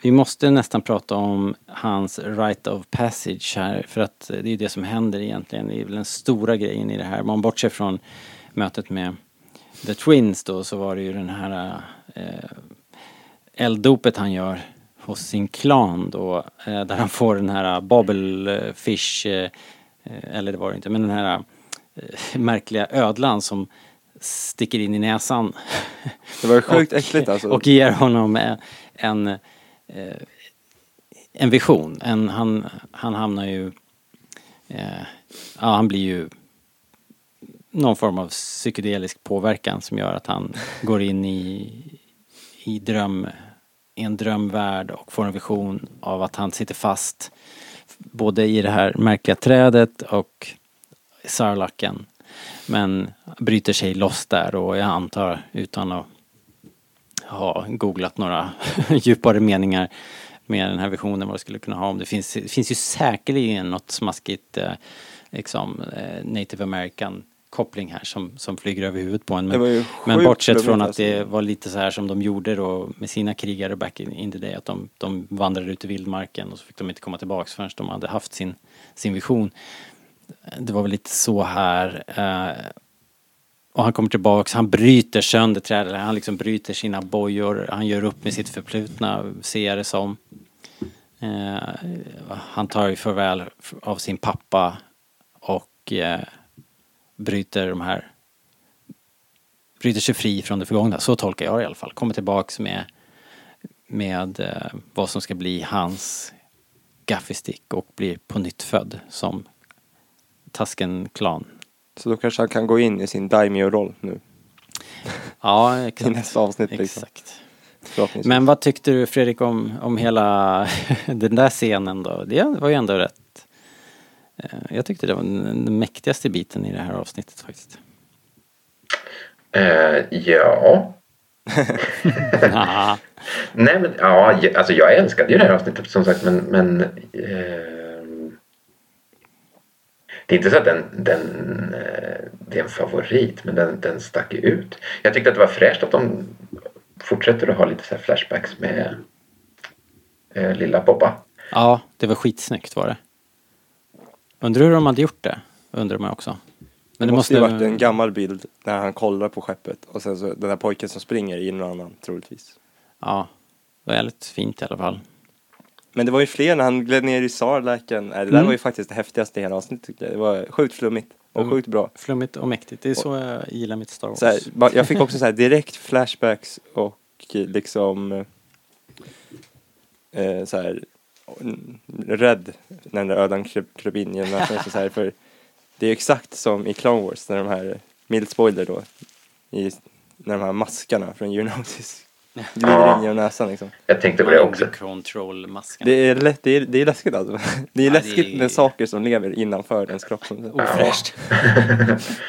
[0.03, 3.85] vi måste nästan prata om hans right of passage här.
[3.89, 5.69] För att det är ju det som händer egentligen.
[5.69, 7.23] Det är väl den stora grejen i det här.
[7.23, 7.99] Man bortser från
[8.53, 9.17] mötet med
[9.87, 11.81] The Twins då så var det ju den här
[12.15, 12.51] eh,
[13.55, 14.61] elddopet han gör
[15.07, 16.45] hos sin klan då.
[16.67, 19.51] Eh, där han får den här Babelfish, eh,
[20.05, 21.45] eh, eller det var det inte, men den här
[21.95, 22.03] eh,
[22.39, 23.67] märkliga ödlan som
[24.21, 25.53] sticker in i näsan.
[26.43, 27.49] Det var ju sjukt Och- äckligt alltså.
[27.49, 28.57] Och ger honom eh,
[28.95, 29.27] en,
[29.87, 30.17] eh,
[31.33, 31.99] en vision.
[32.03, 33.73] En, han, han hamnar ju...
[34.69, 35.03] Eh,
[35.61, 36.29] ja, han blir ju
[37.71, 41.73] någon form av psykedelisk påverkan som gör att han går in i,
[42.65, 43.27] i dröm,
[43.97, 47.33] i en drömvärld och får en vision av att han sitter fast
[47.99, 50.49] både i det här märkliga trädet och
[51.25, 52.07] sarlacken.
[52.67, 56.07] Men bryter sig loss där och jag antar utan att
[57.25, 58.51] ha googlat några
[58.89, 59.89] djupare meningar
[60.47, 62.75] med den här visionen vad det skulle kunna ha om det finns, det finns ju
[62.75, 64.73] säkerligen något smaskigt eh,
[65.31, 67.23] liksom eh, native american
[67.57, 69.49] koppling här som, som flyger över huvudet på en.
[69.49, 71.03] Men, men bortsett från att alltså.
[71.03, 74.33] det var lite så här som de gjorde då med sina krigare back in, in
[74.33, 74.55] the day.
[74.55, 77.71] Att de, de vandrade ut i vildmarken och så fick de inte komma tillbaks förrän
[77.77, 78.55] de hade haft sin,
[78.95, 79.51] sin vision.
[80.59, 82.05] Det var väl lite så här.
[82.07, 82.67] Eh,
[83.73, 88.05] och han kommer tillbaks, han bryter sönder trädet, han liksom bryter sina bojor, han gör
[88.05, 90.17] upp med sitt förflutna, ser jag det som.
[91.21, 91.59] Eh,
[92.29, 93.43] han tar ju farväl
[93.83, 94.79] av sin pappa
[95.41, 96.21] och eh,
[97.17, 98.13] bryter de här
[99.81, 101.93] bryter sig fri från det förgångna, så tolkar jag det i alla fall.
[101.93, 102.85] Kommer tillbaks med
[103.89, 106.33] med eh, vad som ska bli hans
[107.07, 109.49] gaffistick och blir på nytt född som
[110.51, 111.45] Tasken-klan.
[111.97, 114.21] Så då kanske han kan gå in i sin daimyo-roll nu.
[115.41, 116.11] Ja, I exakt.
[116.11, 117.03] nästa avsnitt liksom.
[117.03, 117.43] exakt.
[118.25, 120.69] Men vad tyckte du Fredrik om, om hela
[121.07, 122.25] den där scenen då?
[122.25, 123.15] Det var ju ändå rätt...
[124.37, 127.79] eh, Jag tyckte det var den mäktigaste biten i det här avsnittet faktiskt.
[129.53, 130.93] Eh, ja.
[133.53, 138.37] Nej men ja, alltså jag älskade ju det här avsnittet som sagt men, men ehm,
[140.27, 141.21] det är inte så att den, den
[141.75, 144.79] eh, det är en favorit men den, den stack ut.
[145.03, 146.29] Jag tyckte att det var fräscht att de
[147.01, 148.97] fortsätter att ha lite så flashbacks med
[150.35, 151.13] lilla Bobba.
[151.51, 152.97] ja, det var skitsnyggt var det.
[154.41, 155.41] Undrar hur de hade gjort det?
[155.71, 156.37] Undrar man också.
[156.99, 160.27] det, måste ju varit en gammal bild när han kollar på skeppet och sen så
[160.27, 162.59] den där pojken som springer i någon annan troligtvis.
[163.01, 163.29] Ja,
[163.85, 165.01] det var väldigt fint i alla fall.
[165.93, 168.09] Men det var ju fler när han gled ner i Sarlaken.
[168.09, 168.45] Det där Mm.
[168.45, 170.15] var ju faktiskt det häftigaste i hela avsnittet tycker jag.
[170.15, 171.51] Det var sjukt flummigt och Mm.
[171.55, 171.91] sjukt bra.
[171.95, 172.83] Flummigt och mäktigt.
[172.83, 174.21] Det är så jag gillar mitt Star Wars.
[174.23, 174.39] Här,
[174.77, 176.99] jag fick också så här direkt flashbacks och
[177.33, 178.13] liksom
[180.13, 180.85] eh, så här
[182.09, 184.59] rädd när den där ödan kröp, kröp in genom natten.
[184.71, 185.13] Så här, för
[185.79, 188.83] det är exakt som i Clone Wars när de här, mild spoiler då,
[189.51, 189.71] i,
[190.17, 192.03] när de här maskarna från Geonosis
[192.55, 193.71] glider in genom näsan liksom.
[193.87, 194.67] Jag tänkte på det också.
[194.79, 195.85] Control-masken.
[195.87, 197.39] Det är, lätt, det, är, det är läskigt alltså.
[197.73, 200.25] Det är Ja, läskigt det är- med saker som lever innanför ens kropp.
[200.53, 201.15] Ofräscht.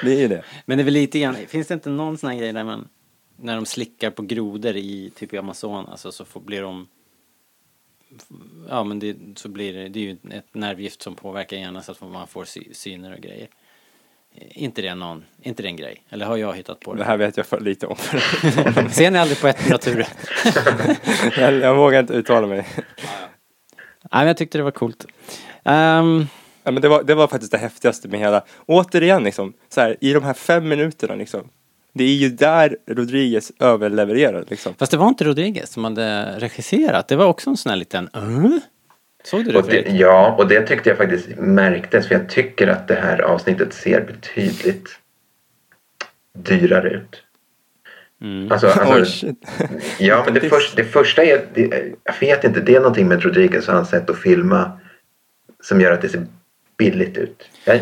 [0.03, 0.43] Det är ju det.
[0.65, 2.87] Men det är väl lite grann, finns det inte någon sån här grej där man,
[3.39, 6.87] när de slickar på grodor i typ i Amazonas och så får, blir de,
[8.69, 11.91] ja men det, så blir det, det är ju ett nervgift som påverkar hjärnan så
[11.91, 13.47] att man får sy, syner och grejer.
[14.35, 16.03] Eh, Inte det någon, inte det en grej?
[16.09, 17.05] Eller har jag hittat på Det det?
[17.05, 17.95] här vet jag för lite om.
[18.91, 20.05] Ser ni aldrig på ett naturen?
[21.37, 22.65] jag, jag vågar inte uttala mig.
[22.77, 25.05] Nej men jag tyckte det var coolt.
[25.63, 26.25] Ehm,
[26.63, 29.97] Ja, men det, var, det var faktiskt det häftigaste med hela, återigen liksom, så här,
[30.01, 31.49] i de här fem minuterna liksom.
[31.97, 34.73] Det är ju där Rodriguez överlevererar liksom.
[34.75, 38.09] fast det var inte Rodriguez som hade regisserat, det var också en sån här liten,
[38.15, 38.57] uh?
[39.23, 42.67] Såg du det Och det, ja, och det tyckte jag faktiskt märktes för jag tycker
[42.67, 44.89] att det här avsnittet ser betydligt
[46.37, 47.23] dyrare ut.
[48.21, 48.51] Mm.
[48.51, 49.47] Alltså, alltså, shit.
[49.99, 53.23] ja, men det, först, det första är, det, jag vet inte, det är någonting med
[53.23, 54.79] Rodriguez och hans sätt att filma
[55.63, 56.25] som gör att det ser
[56.77, 57.49] billigt ut.
[57.65, 57.81] Jag,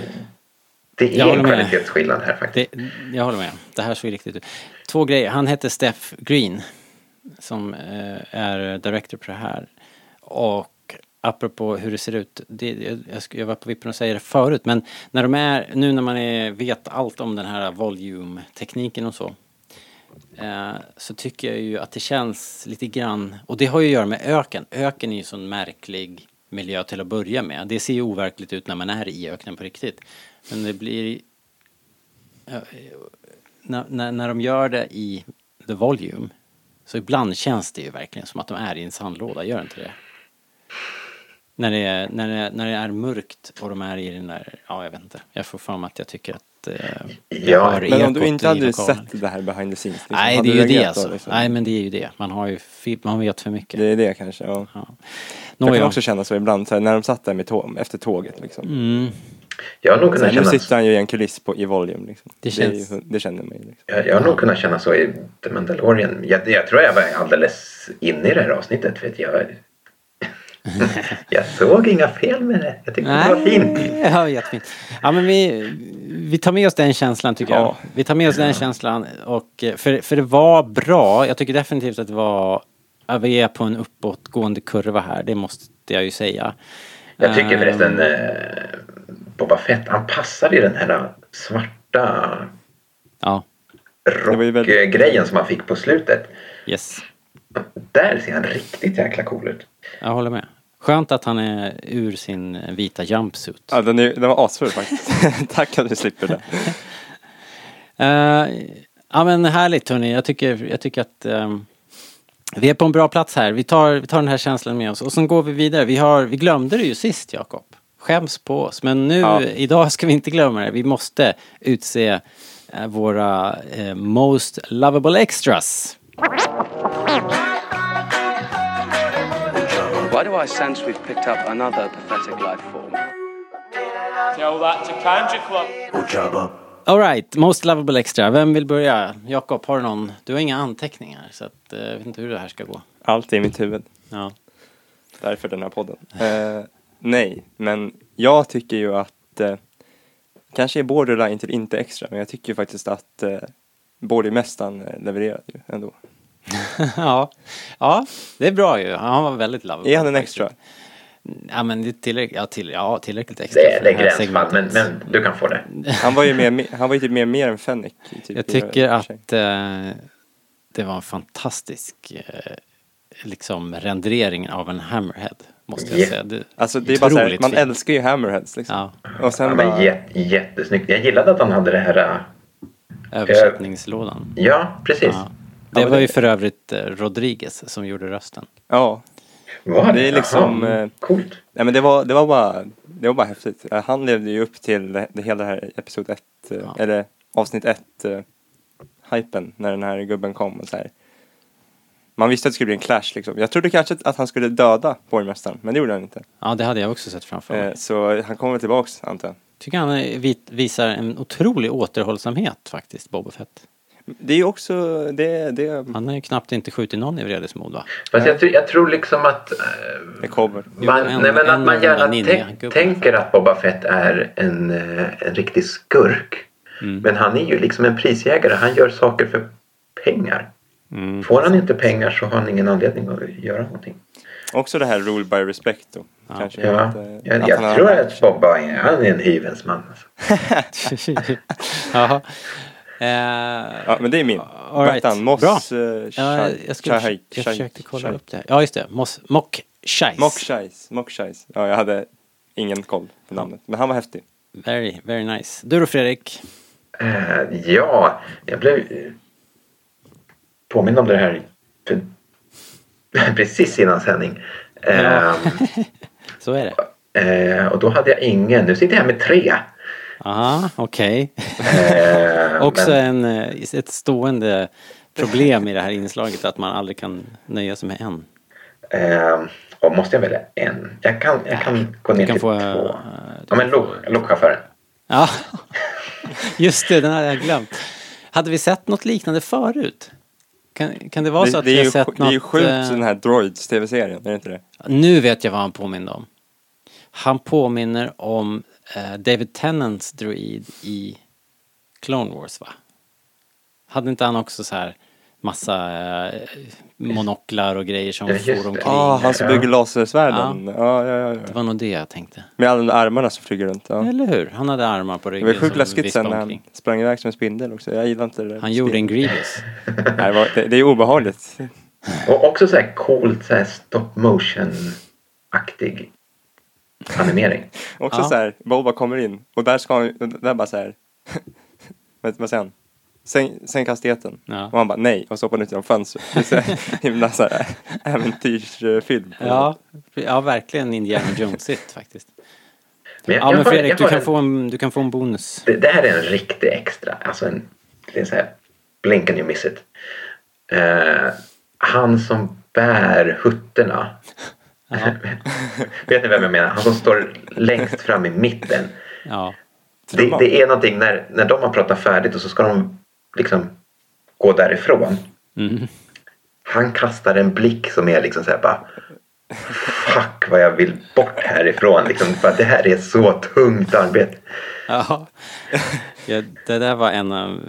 [0.96, 2.72] det är en kvalitetsskillnad här faktiskt.
[2.72, 3.52] Det, jag håller med.
[3.76, 4.46] Det här såg riktigt ut.
[4.88, 5.30] Två grejer.
[5.30, 6.62] Han hette Steph Green
[7.40, 9.68] som eh, är director på det här.
[10.22, 12.42] Och apropå hur det ser ut.
[12.48, 14.82] Det, jag, jag var på vippen att säga det förut men
[15.12, 19.36] när de är, nu när man är, vet allt om den här volume-tekniken och så.
[20.38, 23.94] Eh, så tycker jag ju att det känns lite grann, och det har ju att
[23.94, 24.66] göra med öken.
[24.72, 27.68] Öken är ju en sån märklig miljö till att börja med.
[27.68, 30.02] Det ser ju overkligt ut när man är i öknen på riktigt.
[30.52, 31.20] Men det blir
[32.46, 32.62] Ja,
[33.62, 35.26] när, när, när de gör det i
[35.68, 36.30] The Volume
[36.86, 39.64] så ibland känns det ju verkligen som att de är i en sandlåda, gör det
[39.64, 39.92] inte det?
[41.56, 44.54] När det, är, när, det, när det är mörkt och de är i den där,
[44.68, 45.20] ja jag vet inte.
[45.34, 46.74] Jag får för mig att jag tycker att eh,
[47.30, 48.96] jag Ja, hör Men om du inte hade lokalen.
[49.08, 49.96] sett det här behind the scenes.
[49.98, 51.10] liksom, Nej det är ju det då, alltså.
[51.10, 51.34] liksom?
[51.34, 52.10] Nej men det är ju det.
[52.18, 52.60] Man har ju,
[53.02, 53.80] man vet för mycket.
[53.80, 54.68] Det är det kanske, ja.
[54.74, 54.88] Ja.
[55.58, 57.98] Jag kan också känna så ibland, så här, när de satt där med tåg, efter
[57.98, 58.68] tåget liksom.
[58.68, 59.08] Mm.
[59.82, 61.66] Jag har nog kunnat här, nu känna, sitter han ju i en kuliss på, i
[61.66, 62.32] volume liksom.
[62.40, 63.84] Det känns- ju, det känner man ju liksom.
[63.86, 65.14] jag, jag har nog kunnat känna så i
[65.44, 66.24] The Mandalorian.
[66.28, 69.46] Jag, jag tror jag var alldeles inne i det här avsnittet för att jag,
[71.30, 72.76] Jag såg inga fel med det.
[72.86, 73.80] Jag tyckte det var fint.
[74.14, 74.64] Ja, jättefint.
[75.02, 75.62] Ja, men vi,
[76.10, 77.62] vi tar med oss den känslan tycker jag.
[77.62, 77.78] Ja.
[77.96, 79.06] Vi tar med oss den känslan.
[79.26, 81.28] Och, eh, för, för det var bra.
[81.28, 82.64] Jag tycker definitivt att det var...
[83.08, 86.54] Ja, vi är på en uppåtgående kurva här, det måste jag ju säga.
[87.18, 88.10] Jag tycker Ehm, förresten eh,
[89.38, 92.30] Boba Fett, han passade i den här svarta
[93.22, 93.44] Ja,
[94.06, 96.28] väldigt- rockgrejen som han fick på slutet.
[96.66, 96.98] yes.
[97.92, 99.68] Där ser han riktigt jäkla cool ut.
[100.02, 100.46] Jag håller med.
[100.86, 103.64] Skönt att han är ur sin vita jumpsuit.
[103.72, 105.12] Ja, den, är, den var asfull faktiskt.
[105.50, 106.42] Tack att vi slipper det.
[107.98, 108.48] Eh,
[109.14, 110.14] ja men härligt hörni.
[110.14, 111.66] Jag tycker, jag tycker att ehm,
[112.56, 113.52] vi är på en bra plats här.
[113.52, 115.86] Vi tar, vi tar den här känslan med oss och sen går vi vidare.
[115.86, 117.66] Vi, har, vi glömde det ju sist Jakob.
[118.00, 118.84] Skäms på oss.
[118.84, 119.42] Men nu, Ja.
[119.42, 120.72] idag ska vi inte glömma det.
[120.72, 122.20] Vi måste utse
[122.74, 125.98] eh, våra eh, most lovable extras.
[130.16, 132.92] Why do I sense we've picked up another pathetic life form?
[134.36, 136.52] Tell that to Kanja Club.
[136.88, 138.32] Alright, most lovable extra.
[138.32, 139.16] Vem vill börja?
[139.28, 140.12] Jakob, har du någon?
[140.24, 142.82] Du har inga anteckningar så att, eh, jag vet inte hur det här ska gå.
[143.02, 143.84] Allt är i mitt huvud.
[144.10, 144.32] Ja.
[145.22, 145.98] Därför den här podden.
[146.20, 146.64] Eh,
[147.00, 149.56] nej, men jag tycker ju att eh,
[150.54, 153.40] kanske är borderline till inte extra, men jag tycker ju faktiskt att eh,
[154.00, 155.94] borgmästaren eh, levererade ju ändå.
[156.98, 157.32] ja.
[157.80, 158.06] ja,
[158.38, 158.94] det är bra ju.
[158.94, 159.92] Han var väldigt lovable.
[159.94, 160.50] Är han en extra?
[161.50, 164.48] Ja men det är tillräckligt, ja, till, ja, tillräckligt extra Det, är- det är gränsfall,
[164.54, 165.62] men, men du kan få det.
[165.92, 167.94] Han var ju mer, han var ju typ mer, mer än Fennec.
[168.10, 169.96] i Typ, Jag tycker att eh,
[170.76, 172.54] det var en fantastisk eh,
[173.24, 175.36] liksom rendering av en hammerhead.
[175.66, 176.06] Måste jag Ja.
[176.08, 176.24] säga.
[176.24, 177.60] Det, Alltså det är bara så här, man fint.
[177.62, 178.76] älskar ju hammerheads liksom.
[179.04, 180.90] Ja, Och sen Ja, bara, men jät, jättesnyggt.
[180.90, 181.98] Jag gillade att han hade det här.
[183.12, 184.34] äh, översättningslådan.
[184.36, 185.10] Ja, precis.
[185.14, 185.28] Ja.
[185.76, 188.46] Det men var det- ju för övrigt eh, Rodriguez som gjorde rösten.
[188.68, 189.02] ja.
[189.64, 191.34] Var Det är liksom, Jaha, eh, Coolt.
[191.52, 193.66] Nej men det var, det var bara, det var bara häftigt.
[193.72, 196.76] Eh, Han levde ju upp till det, det hela det här episod 1, Ja.
[196.80, 198.20] eller avsnitt 1 uh,
[199.12, 200.92] hypen när den här gubben kom och så här.
[202.16, 203.38] Man visste att det skulle bli en clash liksom.
[203.38, 206.24] Jag trodde kanske att han skulle döda borgmästaren, men det gjorde han inte.
[206.40, 207.68] Ja, det hade jag också sett framför mig.
[207.68, 209.36] Eh, så han kommer väl tillbaks antar jag.
[209.58, 213.68] Tycker han visar en otrolig återhållsamhet faktiskt, Boba Fett.
[214.06, 217.74] Det är ju också, det, det, Han har ju knappt inte skjutit någon i vredesmod
[217.74, 217.86] va?
[218.12, 219.58] Fast jag, tror- jag tror liksom att äh,
[220.22, 220.64] det kommer.
[220.76, 224.72] man, en- nej, men en att man gärna tänk, tänker att Boba Fett är en,
[224.72, 226.46] äh, en riktig skurk.
[226.82, 227.00] Mm.
[227.00, 228.54] Men han är ju liksom en prisjägare.
[228.54, 229.48] Han gör saker för
[230.04, 230.50] pengar.
[230.92, 231.24] Mm.
[231.24, 233.96] Får han inte pengar så har han ingen anledning att göra någonting.
[234.54, 236.06] Också det här rule by respect då.
[236.38, 238.22] Kanske Ja, att, eh, jag, att jag har tror att.
[238.22, 239.84] Bobba är, han är en hyvens man.
[239.90, 241.12] Alltså.
[243.00, 243.08] Eh,
[243.88, 244.40] Ja men det är min.
[244.72, 245.04] All right.
[245.04, 245.42] Vad Moss...
[245.42, 245.60] Bra.
[245.72, 248.44] eh, ja, jag, skulle, Shai- jag försökte kolla Shai- upp det.
[248.48, 248.88] Ja, just det.
[248.90, 250.20] Mos, Mock Scheisse.
[250.94, 251.46] Mock Scheisse.
[251.56, 252.06] Ja, jag hade
[252.56, 253.60] ingen koll på namnet.
[253.66, 254.24] Men han var häftig.
[254.54, 255.68] Very, very nice.
[255.68, 256.42] Du då Fredrik?
[257.00, 258.84] Eh, ja, jag blev
[260.70, 261.42] påmind om det här
[263.36, 264.40] precis innan sändning.
[264.82, 265.36] Ja.
[266.40, 266.74] Så är
[267.14, 267.20] det.
[267.22, 268.66] eh, och då hade jag ingen.
[268.66, 269.54] Nu sitter jag här med tre.
[270.26, 271.34] Aha, okej.
[271.60, 274.68] Eh, Också men, en, eh, ett stående
[275.14, 278.26] problem i det här inslaget att man aldrig kan nöja sig med en.
[278.90, 279.40] eh,
[279.80, 280.98] och måste jag välja en?
[281.02, 282.66] Jag kan, jag kan gå ner kan till få, två.
[282.66, 282.96] eh,
[283.50, 284.58] Ja, men lok- lokchauffören.
[285.08, 285.30] Ja,
[286.58, 287.76] just det, den hade jag glömt.
[288.32, 290.12] Hade vi sett något liknande förut?
[290.74, 292.32] Kan, kan det vara så Det, att det, vi har ju, sett sj- det är
[292.32, 292.44] ju något...
[292.44, 294.62] sjukt eh, den här Droids tv-serien, är det inte det?
[294.88, 296.26] Nu vet jag vad han påminner om.
[297.12, 298.64] Han påminner om
[299.20, 301.18] David Tennants droid i
[302.00, 302.68] Clone Wars va?
[303.90, 304.96] Hade inte han också så här
[305.42, 305.92] massa
[306.34, 306.42] eh,
[306.98, 308.60] monoklar och grejer som Ja, for det.
[308.68, 308.84] omkring?
[308.86, 309.54] Ja, han som Ja.
[309.54, 310.66] bygger lasersvärden.
[310.78, 311.28] Ja, ja, ja.
[311.30, 311.54] Det ja.
[311.54, 312.44] var nog det jag tänkte.
[312.58, 313.86] Med alla de armarna som flyger runt.
[313.90, 314.06] Ja.
[314.08, 314.50] Eller hur?
[314.54, 317.28] Han hade armar på Det ryggen var sjukt läskigt sen när han sprang iväg som
[317.28, 317.94] en spindel också.
[317.94, 318.60] Jag gillar inte det där.
[318.60, 319.08] Han gjorde en.
[319.08, 319.58] Grievous.
[319.86, 321.58] Nej, det, var, det, det är obehagligt.
[322.28, 326.12] Och också så här coolt så här stop motion-aktig
[327.18, 327.64] animering.
[327.98, 328.28] Också Ja.
[328.30, 330.96] så här, Boba kommer in och där ska han, där bara så här.
[332.22, 332.72] vad, säger han?
[333.24, 334.40] Sänk, sänk hastigheten.
[334.46, 334.66] Ja.
[334.66, 336.24] Och han bara nej och så hoppar han ut genom fönstret.
[336.34, 337.68] Det är så här himla så här
[338.04, 339.36] äventyrsfilm.
[339.40, 339.78] Ja,
[340.14, 342.28] ja verkligen Indiana Jones-igt faktiskt.
[343.26, 345.10] Men jag- Ja jag men Fredrik, du kan, en- få en, du kan få en
[345.10, 345.62] bonus.
[345.66, 347.14] Det, det här är en riktig extra.
[347.22, 347.68] Alltså en,
[348.14, 348.50] det är så här,
[349.04, 349.84] blink and you miss it.
[350.72, 351.32] Eh,
[351.78, 354.16] han som bär hutterna.
[356.08, 356.68] Vet ni vem jag menar?
[356.68, 358.90] Han som står längst fram i mitten.
[359.24, 359.54] Ja.
[360.12, 363.00] Det, det är någonting när, när de har pratat färdigt och så ska de
[363.38, 363.70] liksom
[364.38, 365.18] gå därifrån.
[365.58, 365.88] Mm.
[366.64, 368.88] Han kastar en blick som är liksom så här bara
[370.14, 372.08] fuck vad jag vill bort härifrån.
[372.08, 374.38] Liksom, för det här är så tungt arbete.
[374.88, 375.28] Ja.
[376.26, 377.60] ja, det där var en av,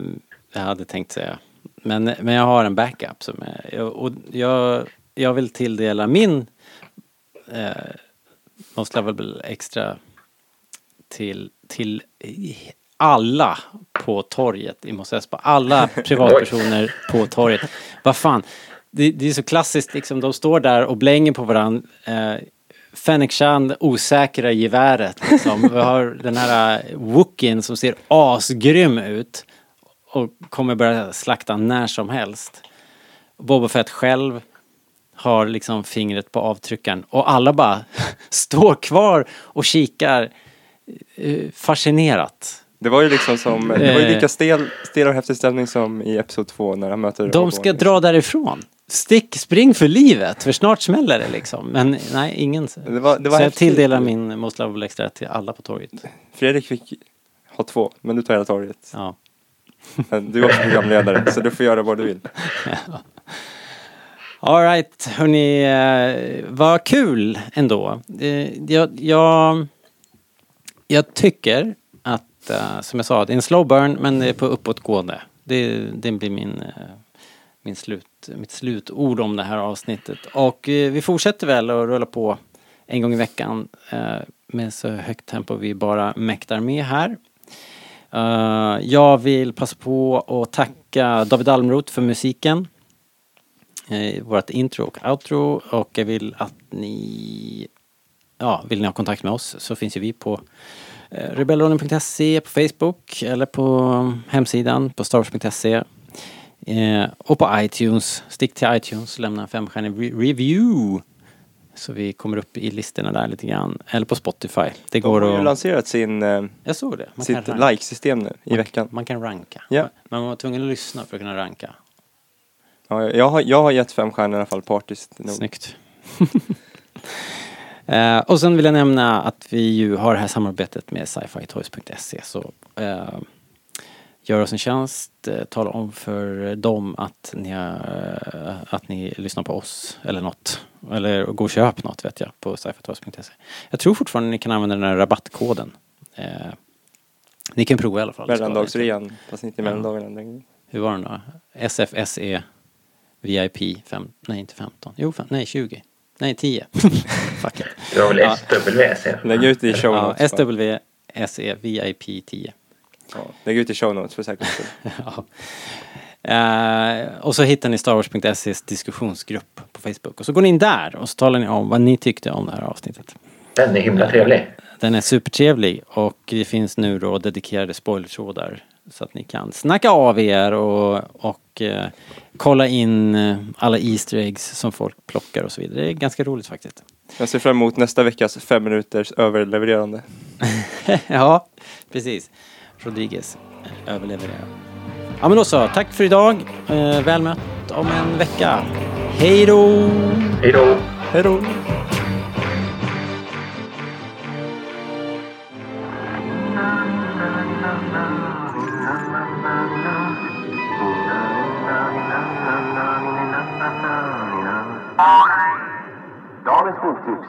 [0.53, 1.39] jag hade tänkt säga.
[1.83, 6.47] Men, men jag har en backup som är, och jag, jag vill tilldela min
[7.53, 7.71] eh,
[8.75, 9.97] Most Lovable Extra
[11.09, 12.03] till, till
[12.97, 13.59] alla
[13.93, 15.37] på torget i Mos Espa.
[15.37, 17.61] Alla privatpersoner på torget.
[18.03, 18.43] Vad fan,
[18.91, 21.83] det, det är så klassiskt liksom, de står där och blänger på varandra.
[22.05, 22.37] Eh,
[22.97, 23.43] Fennec
[23.81, 25.31] osäkra geväret.
[25.31, 25.63] Liksom.
[25.63, 29.45] Vi har den här uh, Wookien som ser asgrym ut
[30.13, 32.63] och kommer börja slakta när som helst.
[33.39, 34.41] Boba Fett själv
[35.17, 37.85] har liksom fingret på avtryckaren och alla bara
[38.31, 40.31] står kvar och kikar
[41.25, 42.63] uh, fascinerat.
[42.79, 44.15] Det var ju liksom som, det var ju Eh.
[44.15, 47.73] lika stel, stel och häftig stämning som i Episod 2 när han möter De ska
[47.73, 48.63] dra därifrån.
[48.89, 51.67] Stick, spring för livet, för snart smäller det liksom.
[51.67, 52.69] Men nej, ingen.
[52.87, 55.91] Det var, det var så jag tilldelar min Most Lovable Extra till alla på torget.
[56.35, 56.93] Fredrik fick
[57.57, 58.91] ha två, men du tar hela torget.
[58.93, 59.17] Ja.
[60.09, 62.21] Men du är också programledare, så du får göra vad du vill.
[64.41, 68.01] Alright, hörni, eh, vad kul ändå.
[68.21, 69.67] Eh, jag, jag,
[70.89, 74.33] jag tycker att, eh, som jag sa, det är en slow burn men det är
[74.33, 75.21] på uppåtgående.
[75.45, 76.65] Det, det blir min,
[77.63, 80.19] min slut, mitt slutord om det här avsnittet.
[80.35, 82.39] Och vi fortsätter väl att rulla på
[82.87, 83.69] en gång i veckan
[84.47, 87.17] med så högt tempo vi bara mäktar med här.
[88.81, 92.69] Jag vill passa på att tacka David Almroth för musiken
[93.89, 97.69] eh, vårt intro och outro och jag vill att ni
[98.39, 100.41] Ja, vill ni ha kontakt med oss så finns ju vi på
[101.11, 105.83] eh, rebellradion.se på Facebook eller på hemsidan på starwars.se
[106.67, 108.23] eh, och på iTunes.
[108.29, 111.03] Stick till iTunes, lämna en femstjärnig re- review
[111.75, 113.79] så vi kommer upp i listorna där lite grann.
[113.87, 114.61] Eller på Spotify.
[114.61, 115.45] Det De går har ju att...
[115.45, 117.09] lanserat sin, eh, Jag såg det.
[117.15, 118.89] Man sitt like-system nu i veckan.
[118.91, 119.63] Man kan ranka.
[119.71, 119.89] Ja.
[120.09, 121.75] Men man var tvungen att lyssna för att kunna ranka.
[122.89, 125.19] Ja, jag, har, jag har gett fem stjärnor i alla fall på Artist.
[125.19, 125.35] nog.
[125.35, 125.77] Snyggt.
[127.87, 132.21] eh, och sen vill jag nämna att vi ju har det här samarbetet med sci-fi-toys.se
[132.23, 133.19] så eh,
[134.23, 137.75] gör oss en tjänst, eh, tala om för dem att ni, har,
[138.35, 140.61] eh, att ni lyssnar på oss eller något.
[140.93, 143.33] Eller gå och köp något vet jag på sci-fi-toys.se.
[143.71, 145.73] Jag tror fortfarande ni kan använda den här rabattkoden.
[146.15, 146.27] Eh,
[147.55, 148.29] ni kan prova i alla fall.
[148.29, 150.43] Mellandagsrean, fast inte mellandagarna längre.
[150.67, 151.21] Hur var den då?
[151.53, 152.43] SFSE
[153.21, 155.83] VIP, fem, nej inte 15, jo fem, nej 20,
[156.19, 156.67] nej 10.
[157.43, 157.67] Fuck it.
[157.95, 158.37] Det var väl Ja.
[158.37, 159.07] SWC?
[159.25, 160.33] Lägg ut i show Ja, notes.
[160.33, 160.79] bara.
[161.27, 162.53] SWSE VIP 10.
[163.15, 164.67] Ja, lägg ut i show notes för säkerhets skull.
[165.05, 165.25] Ja.
[166.23, 170.21] Eh, och så hittar ni starwars.ses diskussionsgrupp på Facebook.
[170.21, 172.47] Och så går ni in där och så talar ni om vad ni tyckte om
[172.47, 173.15] det här avsnittet.
[173.53, 174.47] Den är himla trevlig.
[174.81, 179.91] Den är supertrevlig och det finns nu då dedikerade spoilertrådar så att ni kan snacka
[179.91, 181.87] av er och, och eh,
[182.37, 185.81] kolla in eh, alla Easter eggs som folk plockar och så vidare.
[185.81, 186.83] Det är ganska roligt faktiskt.
[187.19, 190.03] Jag ser fram emot nästa veckas fem minuters överlevererande.
[191.07, 191.47] ja,
[191.93, 192.31] precis.
[192.79, 193.39] Rodriguez
[193.87, 194.47] överlevererar.
[195.21, 196.37] Ja men då så, tack för idag.
[196.69, 198.59] Eh, väl mött om en vecka.
[199.19, 199.91] Hej då!
[200.43, 200.77] Hej då!
[201.13, 201.41] Hej då!
[214.97, 217.29] Dagens boktips